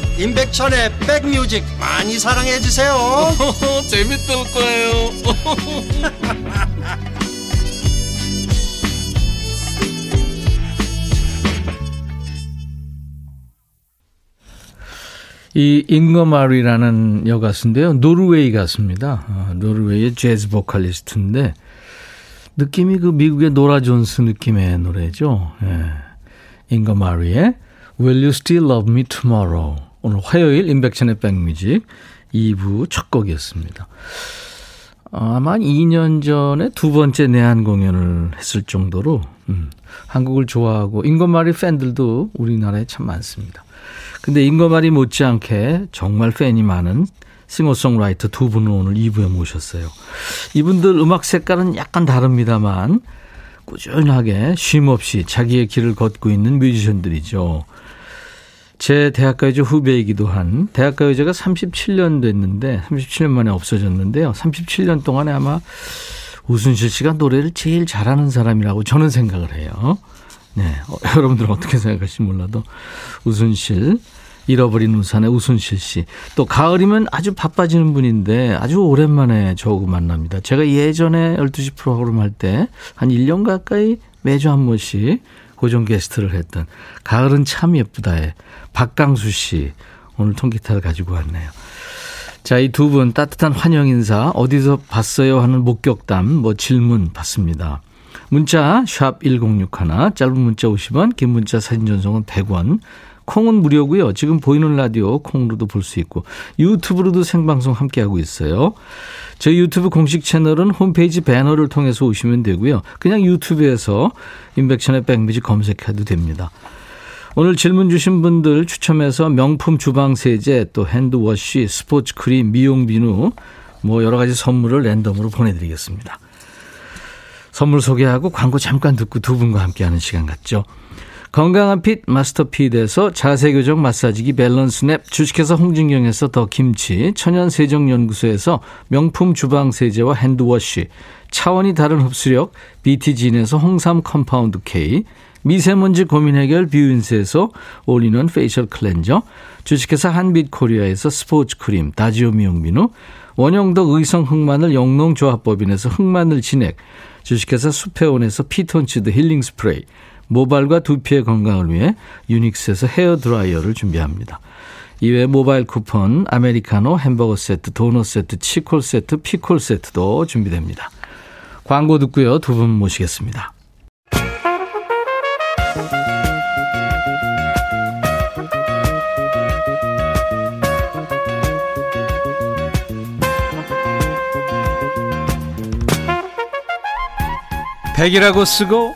[0.21, 2.93] 임백천의 백뮤직 많이 사랑해 주세요
[3.89, 4.91] 재밌을 거예요
[15.53, 17.93] 이 잉거마리라는 여가수인데요.
[17.93, 19.25] 노르웨이 가수입니다.
[19.27, 21.53] 아, 노르웨이의 재즈 보컬리스트인데
[22.55, 25.51] 느낌이 그 미국의 노라 존스 느낌의 노래죠.
[25.63, 25.91] 예.
[26.73, 27.55] 잉거마리의
[27.99, 31.85] Will You Still Love Me Tomorrow 오늘 화요일 인백션의 백뮤직
[32.33, 33.87] 2부 첫 곡이었습니다.
[35.11, 39.69] 어, 아마 한 2년 전에 두 번째 내한 공연을 했을 정도로 음,
[40.07, 43.63] 한국을 좋아하고 잉거마리 팬들도 우리나라에 참 많습니다.
[44.21, 47.07] 근데 잉거마리 못지않게 정말 팬이 많은
[47.47, 49.89] 싱어송라이터 두 분을 오늘 2부에 모셨어요.
[50.53, 53.01] 이분들 음악 색깔은 약간 다릅니다만
[53.65, 57.65] 꾸준하게 쉼 없이 자기의 길을 걷고 있는 뮤지션들이죠.
[58.81, 64.31] 제 대학가요제 후배이기도 한 대학가요제가 37년 됐는데 37년 만에 없어졌는데요.
[64.31, 65.59] 37년 동안에 아마
[66.47, 69.99] 우순실 씨가 노래를 제일 잘하는 사람이라고 저는 생각을 해요.
[70.55, 72.63] 네, 어, 여러분들은 어떻게 생각하실지 몰라도
[73.23, 73.99] 우순실
[74.47, 76.05] 잃어버린 우산의 우순실 씨.
[76.35, 80.39] 또 가을이면 아주 바빠지는 분인데 아주 오랜만에 저하고 만납니다.
[80.39, 85.21] 제가 예전에 12시 프로그램 할 때 한 1년 가까이 매주 한 번씩
[85.61, 86.65] 고정 게스트를 했던
[87.03, 88.33] 가을은 참 예쁘다에
[88.73, 89.73] 박강수 씨
[90.17, 91.51] 오늘 통기타를 가지고 왔네요.
[92.43, 97.83] 자, 이 두 분 따뜻한 환영 인사 어디서 봤어요 하는 목격담 뭐 질문 받습니다.
[98.29, 102.79] 문자 샵 1061, 짧은 문자 50원, 긴 문자 사진 전송은 100원,
[103.25, 104.13] 콩은 무료고요.
[104.13, 106.23] 지금 보이는 라디오 콩으로도 볼 수 있고
[106.59, 108.73] 유튜브로도 생방송 함께하고 있어요.
[109.39, 112.81] 저희 유튜브 공식 채널은 홈페이지 배너를 통해서 오시면 되고요.
[112.99, 114.11] 그냥 유튜브에서
[114.55, 116.51] 임백천의 백뮤직 검색해도 됩니다.
[117.35, 123.31] 오늘 질문 주신 분들 추첨해서 명품 주방 세제, 또 핸드워시, 스포츠 크림, 미용 비누
[123.81, 126.19] 뭐 여러 가지 선물을 랜덤으로 보내드리겠습니다.
[127.51, 130.65] 선물 소개하고 광고 잠깐 듣고 두 분과 함께하는 시간 갖죠.
[131.31, 140.87] 건강한 핏 마스터핏에서 자세교정 마사지기 밸런스냅 주식회사 홍진경에서 더 김치 천연세정연구소에서 명품 주방세제와 핸드워시
[141.29, 142.51] 차원이 다른 흡수력
[142.83, 145.05] BT진에서 홍삼 compound K
[145.43, 147.49] 미세먼지 고민 해결 뷰인스에서
[147.85, 149.21] 올리는 facial cleanser
[149.63, 152.89] 주식회사 한빛코리아에서 스포츠 크림 다지오 미용비누
[153.37, 156.75] 원형덕 의성 흑마늘 영농조합법인에서 흑마늘 진액
[157.23, 159.85] 주식회사 수페온에서 피톤치드 힐링 스프레이
[160.31, 161.95] 모발과 두피의 건강을 위해
[162.29, 164.39] 유닉스에서 헤어 드라이어를 준비합니다.
[165.01, 170.89] 이외에 모바일 쿠폰, 아메리카노, 햄버거 세트, 도넛 세트, 치콜 세트, 피콜 세트도 준비됩니다.
[171.65, 172.39] 광고 듣고요.
[172.39, 173.53] 두 분 모시겠습니다.
[187.97, 188.95] 백이라고 쓰고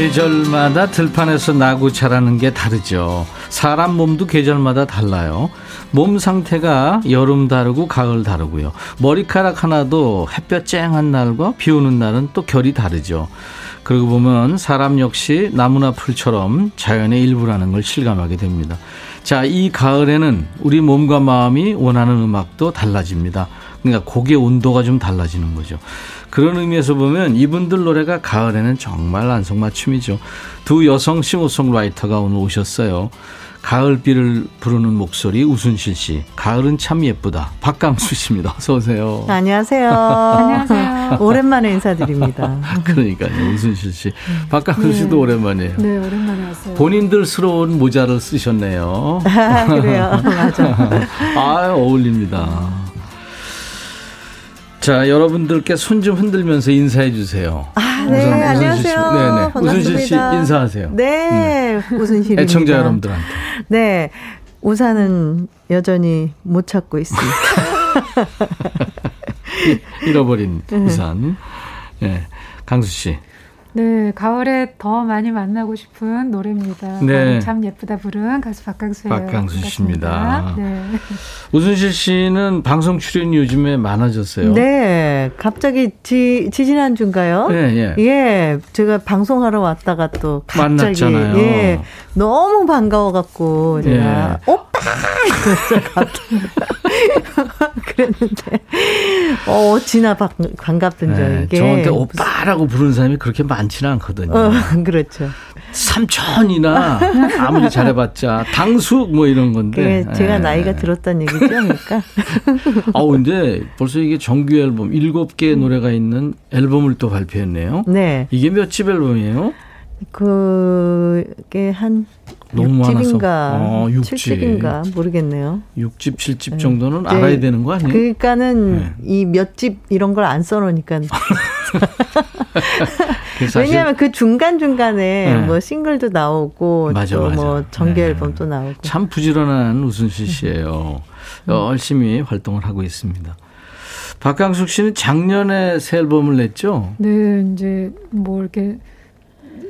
[0.00, 3.26] 계절마다 들판에서 나고 자라는 게 다르죠.
[3.50, 5.50] 사람 몸도 계절마다 달라요.
[5.90, 8.72] 몸 상태가 여름 다르고 가을 다르고요.
[8.98, 13.28] 머리카락 하나도 햇볕 쨍한 날과 비 오는 날은 또 결이 다르죠.
[13.82, 18.78] 그러고 보면 사람 역시 나무나 풀처럼 자연의 일부라는 걸 실감하게 됩니다.
[19.22, 23.48] 자, 이 가을에는 우리 몸과 마음이 원하는 음악도 달라집니다.
[23.82, 25.78] 그러니까 곡의 온도가 좀 달라지는 거죠.
[26.30, 30.18] 그런 의미에서 보면 이분들 노래가 가을에는 정말 안성맞춤이죠.
[30.64, 33.10] 두 여성 싱어송라이터가 오늘 오셨어요.
[33.62, 36.24] 가을비를 부르는 목소리 우순실 씨.
[36.34, 37.50] 가을은 참 예쁘다.
[37.60, 38.54] 박강수 씨입니다.
[38.56, 39.26] 어서 오세요.
[39.28, 39.90] 안녕하세요.
[39.92, 41.18] 안녕하세요.
[41.20, 42.56] 오랜만에 인사드립니다.
[42.84, 43.52] 그러니까요.
[43.52, 44.12] 우순실 씨.
[44.48, 45.14] 박강수 씨도 네.
[45.16, 45.76] 오랜만이에요.
[45.76, 46.74] 네, 오랜만에 왔어요.
[46.74, 49.20] 본인들스러운 모자를 쓰셨네요.
[49.26, 50.20] 아, 그래요.
[50.24, 51.06] 맞아.
[51.36, 52.70] 아, 어울립니다.
[54.80, 57.68] 자, 여러분들께 손 좀 흔들면서 인사해 주세요.
[57.74, 59.12] 아, 네, 우선, 안녕하세요.
[59.12, 59.50] 네네.
[59.54, 60.90] 우순실 씨 인사하세요.
[60.92, 62.00] 네, 음.
[62.00, 63.24] 우순실 애청자 여러분들한테.
[63.68, 64.10] 네,
[64.62, 67.28] 우산은 여전히 못 찾고 있습니다.
[70.06, 70.76] 잃어버린 네.
[70.78, 71.36] 우산.
[72.00, 72.26] 네,
[72.64, 73.18] 강수 씨.
[73.72, 77.00] 네, 가을에 더 많이 만나고 싶은 노래입니다.
[77.02, 77.40] 네.
[77.40, 79.14] 참 예쁘다 부른 가수 박강수예요.
[79.14, 80.54] 박강수 씨입니다.
[80.56, 80.82] 네.
[81.52, 84.54] 우순실 씨는 방송 출연이 요즘에 많아졌어요.
[84.54, 87.48] 네, 갑자기 지, 지지난주인가요?
[87.48, 87.94] 네, 예.
[88.04, 91.38] 예, 제가 방송하러 왔다가 또 갑자기 만났잖아요.
[91.38, 91.80] 예,
[92.14, 94.50] 너무 반가워갖고 제가 예.
[94.50, 94.70] 오빠
[97.86, 98.60] 그랬는데
[99.46, 104.32] 어 지나 반갑던 네, 저한테 오빠라고 부르는 사람이 그렇게 많 지는 않거든요.
[104.36, 104.50] 어,
[104.84, 105.28] 그렇죠.
[105.72, 106.98] 삼촌이나
[107.38, 110.42] 아무리 잘해봤자 당숙 뭐 이런 건데 제가 네.
[110.42, 112.02] 나이가 들었다는 얘기죠, 그러니까.
[112.94, 117.84] 아 근데 벌써 이게 정규 앨범 일곱 개 노래가 있는 앨범을 또 발표했네요.
[117.86, 118.26] 네.
[118.30, 119.52] 이게 몇 집 앨범이에요?
[120.12, 122.06] 그게 한
[122.52, 124.14] 너무 6집인가 어, 6집.
[124.60, 125.60] 7집인가 모르겠네요.
[125.76, 127.10] 6집, 7집 정도는 네.
[127.10, 127.92] 알아야 되는 거 아니에요?
[127.92, 128.92] 그러니까는 네.
[129.04, 131.00] 이몇 집 이런 걸 안 써놓으니까.
[133.56, 135.46] 왜냐하면 그 중간 중간에 네.
[135.46, 138.50] 뭐 싱글도 나오고 또 뭐 정규 앨범도 네.
[138.50, 138.82] 나오고.
[138.82, 141.02] 참 부지런한 우순실 씨예요.
[141.48, 141.52] 음.
[141.52, 143.36] 열심히 활동을 하고 있습니다.
[144.20, 146.94] 박강숙 씨는 작년에 새 앨범을 냈죠?
[146.98, 148.78] 네, 이제 뭐 이렇게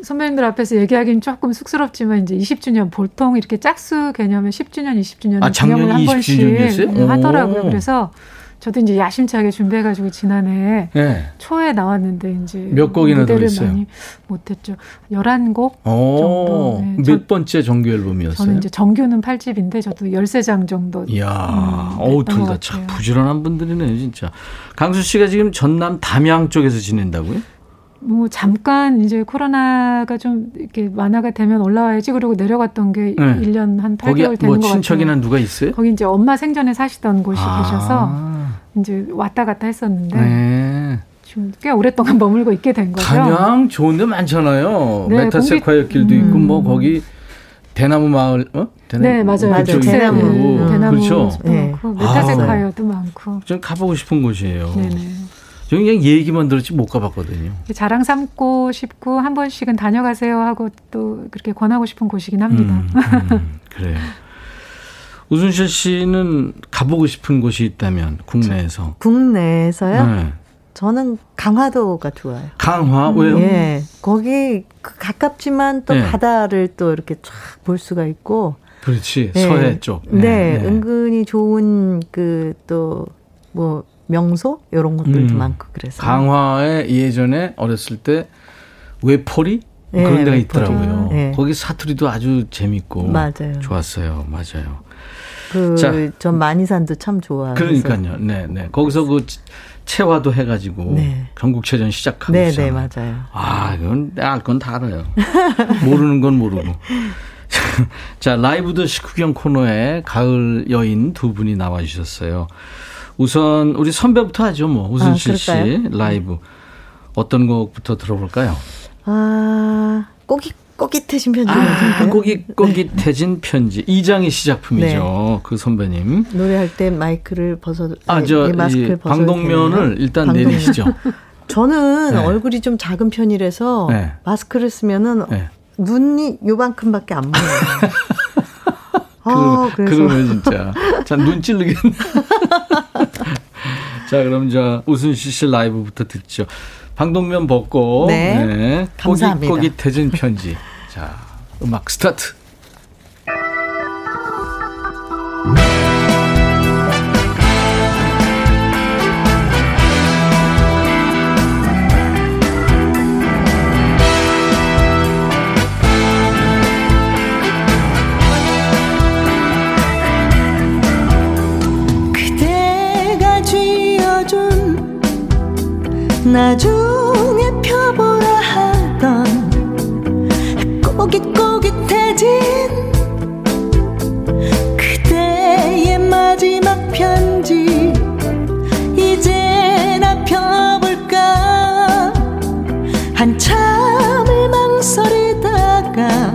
[0.03, 5.95] 선배님들 앞에서 얘기하기는 조금 쑥스럽지만 이제 20주년 보통 이렇게 짝수 개념의 10주년, 20주년 아, 기념을
[5.95, 7.63] 한 번씩 하더라고요.
[7.65, 8.11] 그래서
[8.61, 11.25] 저도 이제 야심차게 준비해가지고 지난해 네.
[11.39, 13.87] 초에 나왔는데 이제 몇 곡이나 들었어요?
[14.29, 14.77] 못했죠.
[15.11, 16.83] 11곡 정도.
[16.83, 16.97] 네.
[17.07, 18.37] 몇 번째 정규 앨범이었어요?
[18.37, 21.05] 저는 이제 정규는 8집인데 저도 13장 정도.
[21.09, 24.31] 이야, 음, 어우, 둘 다 참 부지런한 분들이네요, 진짜.
[24.77, 27.39] 강수 씨가 지금 전남 담양 쪽에서 지낸다고요?
[28.03, 33.41] 뭐 잠깐 이제 코로나가 좀 이렇게 완화가 되면 올라와야지 그러고 내려갔던 게 네.
[33.41, 34.73] 1년 한 8개월 되는 뭐 것 같아요.
[34.83, 35.73] 친척이나 누가 있어요?
[35.73, 37.63] 거기 이제 엄마 생전에 사시던 곳이 아.
[37.63, 40.99] 계셔서 이제 왔다 갔다 했었는데 네.
[41.23, 43.07] 지금 꽤 오랫동안 머물고 있게 된 거죠.
[43.07, 45.07] 담양 좋은 데 많잖아요.
[45.11, 46.21] 네, 메타세콰이어 길도 음.
[46.27, 47.03] 있고 뭐 거기
[47.75, 48.69] 대나무 마을 어?
[48.89, 49.51] 대나무, 네 맞아요.
[49.51, 49.81] 맞아요.
[49.81, 50.69] 대나무 음.
[50.69, 51.31] 대나무 그렇죠.
[51.45, 51.75] 네.
[51.83, 53.41] 메타세콰이어도 아, 많고.
[53.45, 54.73] 좀 가보고 싶은 곳이에요.
[54.75, 54.97] 네네.
[55.69, 57.53] 저는 그냥 얘기만 들었지 못 가봤거든요.
[57.73, 62.75] 자랑 삼고 싶고 한 번씩은 다녀가세요 하고 또 그렇게 권하고 싶은 곳이긴 합니다.
[62.75, 62.89] 음,
[63.31, 63.97] 음, 그래요.
[65.31, 70.07] 우순실 씨는 가보고 싶은 곳이 있다면 국내에서 국내에서요?
[70.07, 70.33] 네.
[70.75, 72.43] 저는 강화도가 좋아요.
[72.59, 73.39] 강화 왜요?
[73.39, 76.03] 예, 거기 그 가깝지만 또 네.
[76.11, 77.33] 바다를 또 이렇게 쫙
[77.65, 78.57] 볼 수가 있고.
[78.83, 79.43] 그렇지 네.
[79.47, 80.03] 서해 쪽.
[80.09, 80.65] 네, 네, 네.
[80.67, 83.07] 은근히 좋은 그 또
[83.53, 85.39] 뭐 명소 이런 것들도 음.
[85.39, 86.01] 많고 그래서.
[86.03, 88.29] 강화에 예전에 어렸을 때
[89.03, 89.61] 외포리
[89.91, 90.41] 네, 그런 데가 외포리.
[90.43, 91.09] 있더라고요.
[91.11, 91.33] 네.
[91.35, 93.59] 거기 사투리도 아주 재밌고 맞아요.
[93.61, 94.25] 좋았어요.
[94.29, 94.83] 맞아요.
[95.51, 97.55] 그전 만이산도 참 좋아요.
[97.55, 98.17] 그러니까요.
[98.19, 98.69] 네, 네.
[98.71, 99.25] 거기서 그
[99.85, 101.27] 체화도 해가지고 네.
[101.39, 103.17] 전국체전 시작하고 네, 네, 맞아요.
[103.33, 105.05] 아, 이건 알 건 다 알아요.
[105.85, 106.63] 모르는 건 모르고.
[108.21, 112.47] 자, 라이브 더 식후경 코너에 가을 여인 두 분이 나와 주셨어요.
[113.17, 114.89] 우선 우리 선배부터 하죠, 뭐.
[114.91, 116.39] 우순실 아, 씨 라이브.
[117.17, 118.55] 어떤 곡부터 들어볼까요?
[119.05, 121.53] 아, 꼬깃 꼬깃해진 편지.
[121.53, 123.41] 아, 꼬깃 꼬깃해진 네.
[123.43, 123.85] 편지.
[123.87, 124.87] 이장희 씨 작품이죠.
[124.87, 125.41] 네.
[125.43, 126.25] 그 선배님.
[126.33, 130.51] 노래할 때 마이크를 벗어 아, 저 네, 마스크를 벗어 방독면을 일단 방독면.
[130.51, 130.87] 내리시죠.
[131.49, 132.17] 저는 네.
[132.17, 134.13] 얼굴이 좀 작은 편이라서 네.
[134.25, 135.51] 마스크를 쓰면은 네.
[135.77, 137.93] 눈이 요만큼밖에 안 보여요.
[139.25, 139.97] 아, 그, 그래서.
[139.97, 140.73] 그러면 진짜.
[141.05, 141.77] 자, 눈 찔르겠네.
[144.09, 146.47] 자, 그럼 저 우순씨 씨 라이브부터 듣죠.
[146.97, 148.47] 방독면 벗고 네.
[148.47, 148.89] 네.
[148.97, 149.55] 감사합니다.
[149.55, 150.57] 꼬깃꼬깃해진 편지.
[150.91, 151.17] 자,
[151.63, 152.35] 음악 스타트.
[176.33, 176.90] 나중
[181.11, 182.29] 꼬깃꼬깃해진
[184.77, 187.93] 그대의 마지막 편지.
[188.97, 192.13] 이제 나 펴볼까?
[193.15, 196.30] 한참을 망설이다가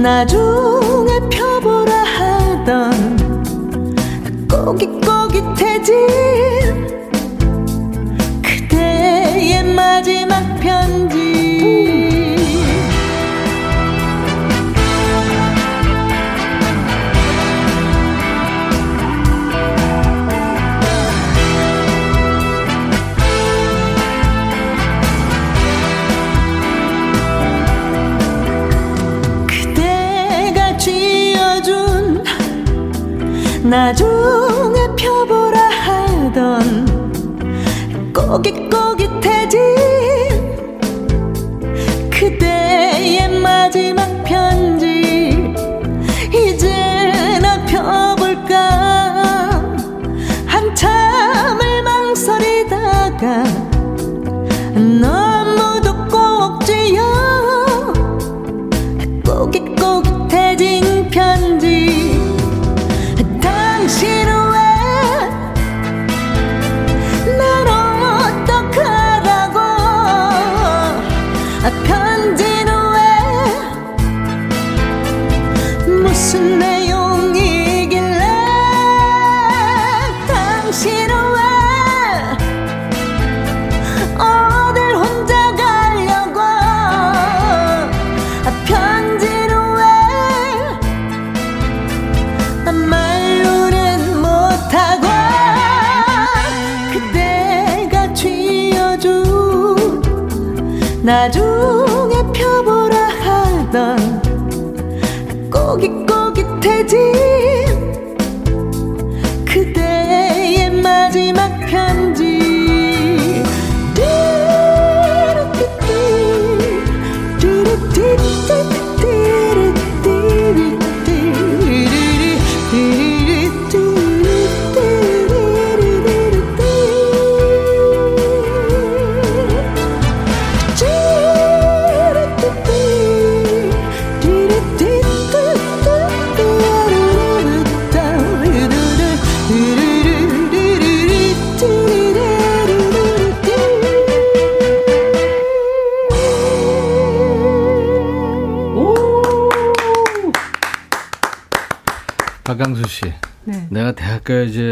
[0.00, 3.16] 나중에 펴보라 하던
[4.48, 5.94] 꼬깃꼬깃해진
[8.42, 10.99] 그대의 마지막 편
[33.70, 36.86] 나중에 펴보라 하던
[38.12, 38.68] 꼬깃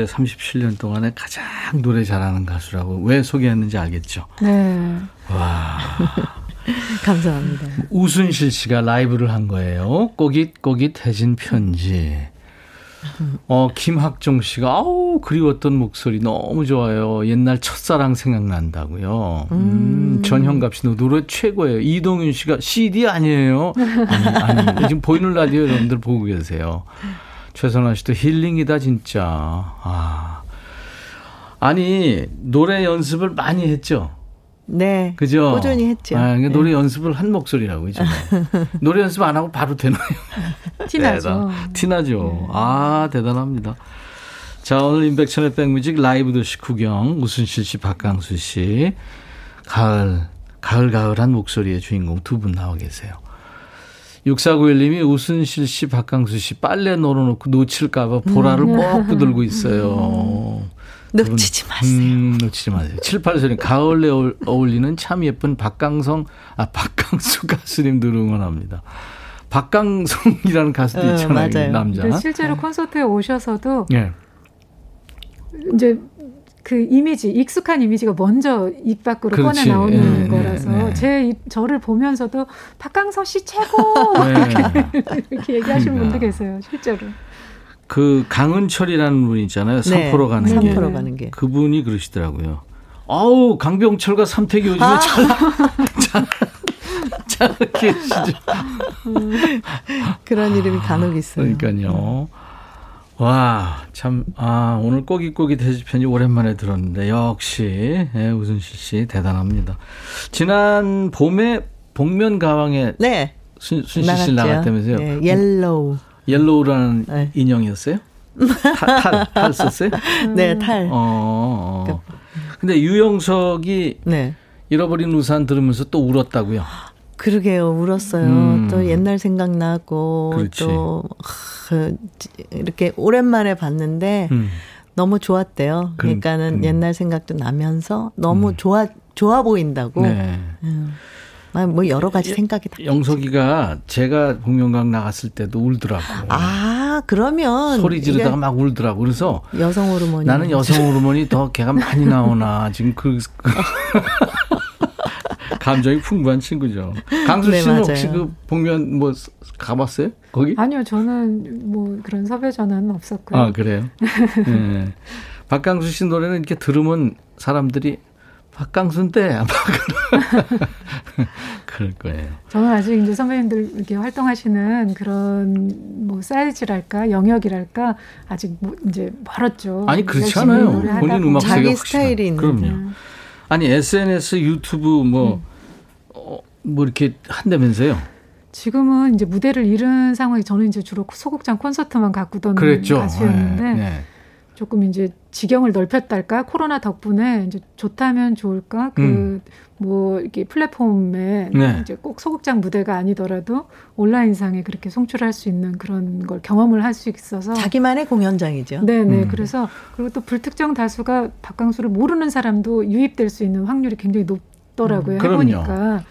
[0.09, 1.45] 37년 동안에 가장
[1.83, 4.27] 노래 잘하는 가수라고 왜 소개했는지 알겠죠?
[4.43, 4.99] 네.
[5.31, 5.79] 와.
[7.05, 7.67] 감사합니다.
[7.91, 10.11] 우순실 씨가 라이브를 한 거예요.
[10.17, 12.29] 꼬깃꼬깃 해진 편지.
[13.47, 17.27] 어, 김학종 씨가, 아우, 그리웠던 목소리 너무 좋아요.
[17.27, 19.49] 옛날 첫사랑 생각난다고요.
[19.53, 21.81] 음, 음 전형갑 씨, 노래 최고예요.
[21.81, 23.73] 이동윤 씨가 CD 아니에요?
[23.77, 26.85] 아니, 아니, 지금 보이는 라디오 여러분들 보고 계세요.
[27.59, 29.25] 최선아 씨도 힐링이다, 진짜.
[29.83, 30.43] 아.
[31.59, 34.15] 아니, 노래 연습을 많이 했죠?
[34.67, 35.15] 네.
[35.17, 35.55] 그죠?
[35.57, 36.17] 꾸준히 했죠.
[36.17, 36.75] 아, 그러니까 노래 네.
[36.77, 38.05] 연습을 한 목소리라고, 그죠?
[38.81, 40.01] 노래 연습 안 하고 바로 되나요?
[40.89, 41.51] 티나죠.
[41.73, 42.23] 티나죠.
[42.23, 42.49] 네.
[42.53, 43.75] 아, 대단합니다.
[44.63, 48.93] 자, 오늘 임백천의 백뮤직 라이브 도시 구경, 우순실 씨, 박강수 씨.
[49.67, 50.21] 가을,
[50.61, 53.15] 가을, 가을한 목소리의 주인공 두 분 나와 계세요.
[54.35, 58.77] 6491님이 우순실 씨, 박강수 씨 빨래 널어놓고 놓칠까봐 보라를 음.
[58.77, 60.63] 꼭 붙들고 있어요.
[61.13, 61.99] 놓치지 마세요.
[61.99, 62.97] 음, 놓치지 마세요.
[63.03, 64.09] 78소님, 가을에
[64.47, 66.27] 어울리는 참 예쁜 박강성,
[66.57, 68.83] 아, 박강수 가수님들 응원합니다.
[69.51, 71.49] 박강성이라는 가수도 어, 있잖아요.
[71.53, 71.73] 맞아요.
[71.73, 72.19] 남자.
[72.19, 74.13] 실제로 콘서트에 오셔서도 네.
[75.75, 75.99] 이제
[76.69, 79.61] 그 이미지 익숙한 이미지가 먼저 입 밖으로 그렇지.
[79.65, 80.93] 꺼내 나오는 네, 거라서 네, 네.
[80.93, 82.47] 제 입, 저를 보면서도
[82.79, 84.83] 박강서 씨 최고 네.
[85.31, 86.01] 이렇게 얘기하시는 그러니까.
[86.01, 86.99] 분도 계세요 실제로.
[87.87, 89.81] 그 강은철이라는 분 있잖아요.
[89.81, 90.35] 삼포로 네.
[90.35, 90.67] 가는 게.
[90.67, 91.31] 삼포로 가는 게.
[91.31, 92.61] 그분이 그러시더라고요.
[93.09, 94.99] 아우 강병철과 삼태기 요즘에 아.
[94.99, 95.27] 잘,
[96.11, 96.27] 잘,
[97.27, 98.39] 잘 계시죠.
[100.27, 101.57] 그런 이름이 간혹 있어요.
[101.57, 102.29] 그러니까요.
[103.19, 109.77] 와, 참, 아, 오늘 꼬깃꼬깃 해주편이 오랜만에 들었는데, 역시, 예, 우순실 씨, 대단합니다.
[110.31, 112.95] 지난 봄에 복면 가왕에.
[112.99, 113.35] 네.
[113.59, 114.97] 순, 순실 씨 나갔다면서요?
[114.99, 115.97] 네, yellow.
[116.29, 117.31] yellow라는 네.
[117.35, 117.99] 인형이었어요?
[118.77, 119.91] 탈, 탈, 탈 썼어요?
[120.37, 120.85] 네, 탈.
[120.85, 121.85] 어, 어.
[121.85, 122.05] 그러니까.
[122.61, 124.35] 근데 유영석이 네.
[124.71, 126.63] 잃어버린 우산 들으면서 또 울었다고요?
[127.19, 128.25] 그러게요, 울었어요.
[128.25, 128.69] 음.
[128.71, 130.65] 또 옛날 생각나고, 그렇지.
[130.65, 131.05] 또,
[131.69, 131.97] 그,
[132.53, 134.49] 이렇게 오랜만에 봤는데, 음.
[134.95, 135.95] 너무 좋았대요.
[135.97, 136.65] 그, 그러니까는 음.
[136.65, 138.55] 옛날 생각도 나면서 너무 음.
[138.57, 140.03] 좋아, 좋아 보인다고.
[140.03, 140.41] 네.
[140.63, 140.95] 음.
[141.55, 142.77] 아, 뭐 여러 가지 생각이 다.
[142.85, 146.03] 영석이가 제가 복면가왕 나갔을 때도 울더라고.
[146.29, 147.81] 아, 그러면.
[147.81, 149.01] 소리 지르다가 막 울더라고.
[149.01, 149.43] 그래서.
[149.59, 150.27] 여성 호르몬이.
[150.27, 152.71] 나는 여성 호르몬이 더 걔가 많이 나오나.
[152.73, 153.19] 지금 그.
[155.69, 156.95] 감정이 풍부한 친구죠.
[157.27, 159.13] 강수 네, 씨는 네, 혹시 그 복면 뭐
[159.59, 160.11] 가봤어요?
[160.33, 160.55] 거기?
[160.57, 163.41] 아니요, 저는 뭐 그런 섭외 전화는 없었고요.
[163.41, 163.85] 아 그래요?
[164.47, 164.95] 네.
[165.49, 167.99] 박강수 씨 노래는 이렇게 들으면 사람들이
[168.53, 169.47] 박강수인데 아마
[171.65, 172.27] 그럴 거예요.
[172.49, 177.97] 저는 아직 이제 선배님들 이렇게 활동하시는 그런 뭐 사이즈랄까 영역이랄까
[178.29, 179.85] 아직 뭐 이제 멀었죠.
[179.87, 180.83] 아니 그렇지 않아요.
[180.99, 182.41] 본인 음악 자기 스타일이 있는.
[182.41, 182.67] 그럼요.
[182.67, 182.95] 음.
[183.49, 185.48] 아니 SNS, 유튜브 뭐뭐 음.
[186.65, 187.97] 어, 뭐 이렇게 한다면서요?
[188.53, 192.99] 지금은 이제 무대를 잃은 상황이 저는 이제 주로 소극장 콘서트만 가꾸던 그랬죠.
[192.99, 194.01] 가수였는데 네, 네.
[194.55, 199.41] 조금 이제 지경을 넓혔달까 코로나 덕분에 이제 좋다면 좋을까 그뭐 음.
[200.21, 201.79] 이렇게 플랫폼에 네.
[201.83, 207.11] 이제 꼭 소극장 무대가 아니더라도 온라인상에 그렇게 송출할 수 있는 그런 걸 경험을 할 수
[207.11, 208.81] 있어서 자기만의 공연장이죠.
[208.85, 209.29] 네네 음.
[209.31, 215.25] 그래서 그리고 또 불특정 다수가 박강수를 모르는 사람도 유입될 수 있는 확률이 굉장히 높더라고요 음.
[215.25, 216.03] 해보니까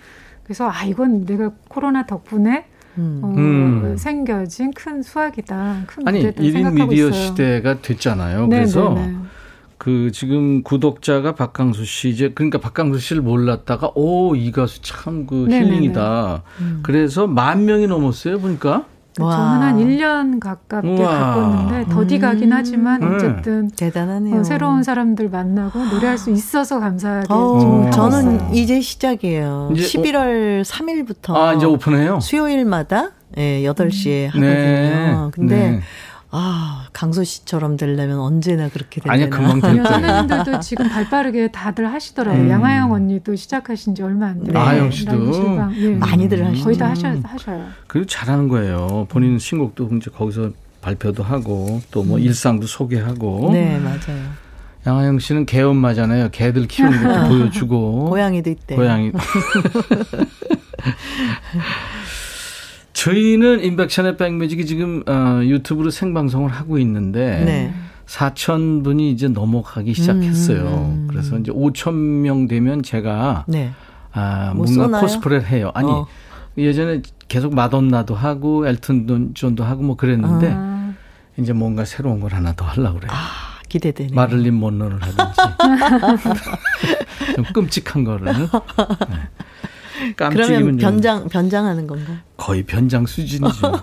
[0.47, 2.65] 그래서 아 이건 내가 코로나 덕분에
[2.97, 3.19] 음.
[3.21, 3.95] 어, 음.
[3.97, 5.83] 생겨진 큰 수확이다.
[5.85, 7.11] 큰 아니 1인 미디어 있어요.
[7.11, 8.47] 시대가 됐잖아요.
[8.47, 9.15] 네, 그래서 네, 네.
[9.77, 15.47] 그 지금 구독자가 박강수 씨 이제 그러니까 박강수 씨를 몰랐다가 오 이 가수 참 그
[15.49, 16.41] 힐링이다.
[16.61, 16.79] 음.
[16.81, 18.85] 그래서 만 명이 넘었어요 보니까.
[19.23, 21.19] 저는 한 1년 가깝게 우와.
[21.19, 22.57] 바꿨는데 더디 가긴 음.
[22.57, 23.15] 하지만 음.
[23.15, 24.39] 어쨌든 대단하네요.
[24.39, 29.71] 어, 새로운 사람들 만나고 노래할 수 있어서 감사하게 어, 저는 이제 시작이에요.
[29.73, 32.19] 이제 11월 오, 3일부터 아, 이제 오픈해요.
[32.19, 34.39] 수요일마다 예, 8시에 음.
[34.39, 34.45] 하거든요.
[34.45, 35.31] 네.
[35.31, 35.81] 근데 네.
[36.29, 39.13] 아, 강소 씨처럼 되려면 언제나 그렇게 되나.
[39.13, 39.85] 아니야, 금방 될 거예요.
[39.85, 42.43] 선배님들도 지금 발빠르게 다들 하시더라고요.
[42.43, 42.49] 음.
[42.49, 44.59] 양아영 언니도 시작하신 지 얼마 안 돼요.
[44.59, 45.69] 아영 씨도.
[45.71, 45.95] 네.
[45.95, 46.63] 많이들 하시죠.
[46.65, 47.67] 거의 다 하셔, 하셔요.
[47.87, 49.05] 그리고 잘하는 거예요.
[49.09, 50.51] 본인 신곡도 이제 거기서
[50.81, 52.21] 발표도 하고 또뭐 음.
[52.21, 53.51] 일상도 소개하고.
[53.53, 54.47] 네, 맞아요.
[54.85, 56.29] 양아영 씨는 개 엄마잖아요.
[56.31, 58.05] 개들 키우는 것도 보여주고.
[58.09, 58.75] 고양이도 있대.
[58.75, 59.11] 고양이.
[62.97, 67.73] 저희는 인백션의 백뮤직이 지금 어, 유튜브로 생방송을 하고 있는데 네.
[68.07, 70.61] 4천 분이 이제 넘어가기 시작했어요.
[70.61, 71.07] 음, 음.
[71.07, 73.71] 그래서 이제 5천 명 되면 제가 네.
[74.13, 75.01] 아, 뭐 뭔가 쏘나요?
[75.01, 75.71] 코스프레를 해요.
[75.75, 76.07] 아니 어.
[76.57, 80.93] 예전에 계속 마돈나도 하고 엘튼 존도 하고 뭐 그랬는데 아.
[81.37, 83.11] 이제 뭔가 새로운 걸 하나 더 하려고 그래요.
[83.13, 84.15] 아, 기대되네.
[84.15, 85.41] 마를린 monroe를 하든지
[87.35, 88.25] 좀 끔찍한 거를.
[88.25, 88.47] 네.
[90.15, 92.21] 그러면 변장 변장하는 건가?
[92.37, 93.81] 거의 변장 수준이죠.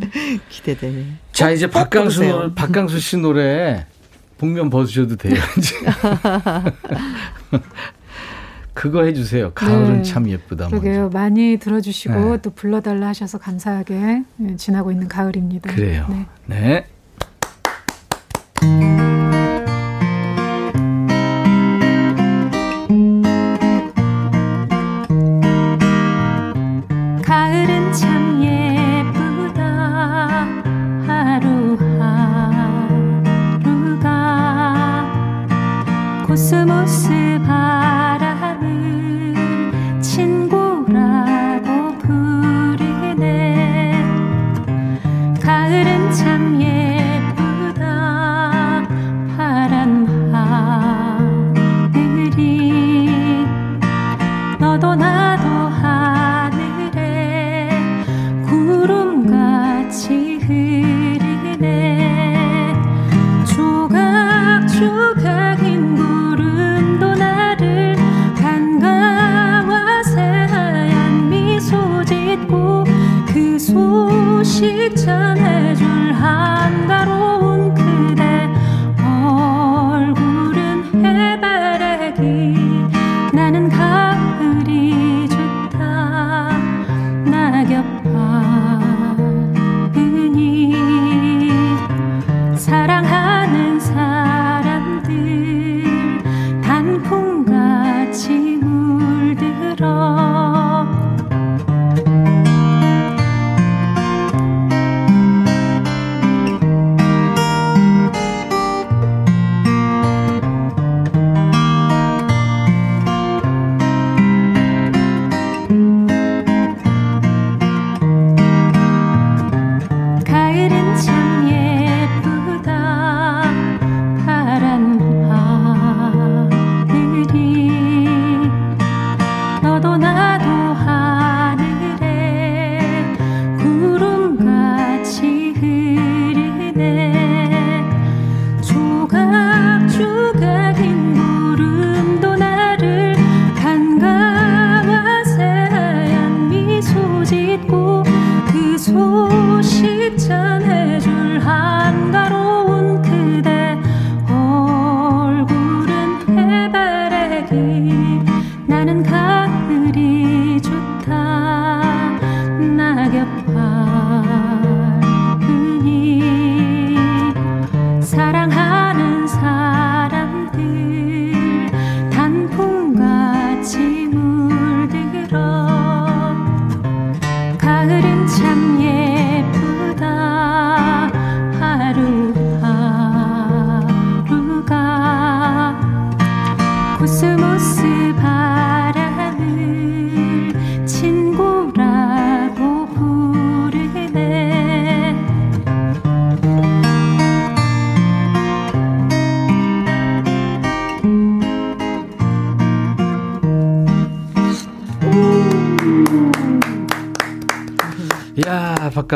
[0.00, 0.10] 네.
[0.48, 1.06] 기대되네.
[1.32, 3.86] 자 이제 박강수 박강수 씨 노래
[4.38, 5.34] 복면 벗으셔도 돼요.
[8.74, 9.52] 그거 해주세요.
[9.54, 10.02] 가을은 네.
[10.02, 10.68] 참 예쁘다.
[10.68, 11.02] 그러게요.
[11.04, 11.18] 먼저.
[11.18, 12.42] 많이 들어주시고 네.
[12.42, 15.72] 또 불러달라 하셔서 감사하게 예, 지나고 있는 가을입니다.
[15.74, 16.06] 그래요.
[16.46, 16.84] 네.
[18.60, 19.15] 네.
[27.26, 30.28] 가을은 참 예쁘다.
[31.08, 31.82] 하루하루가
[36.24, 37.35] 코스모스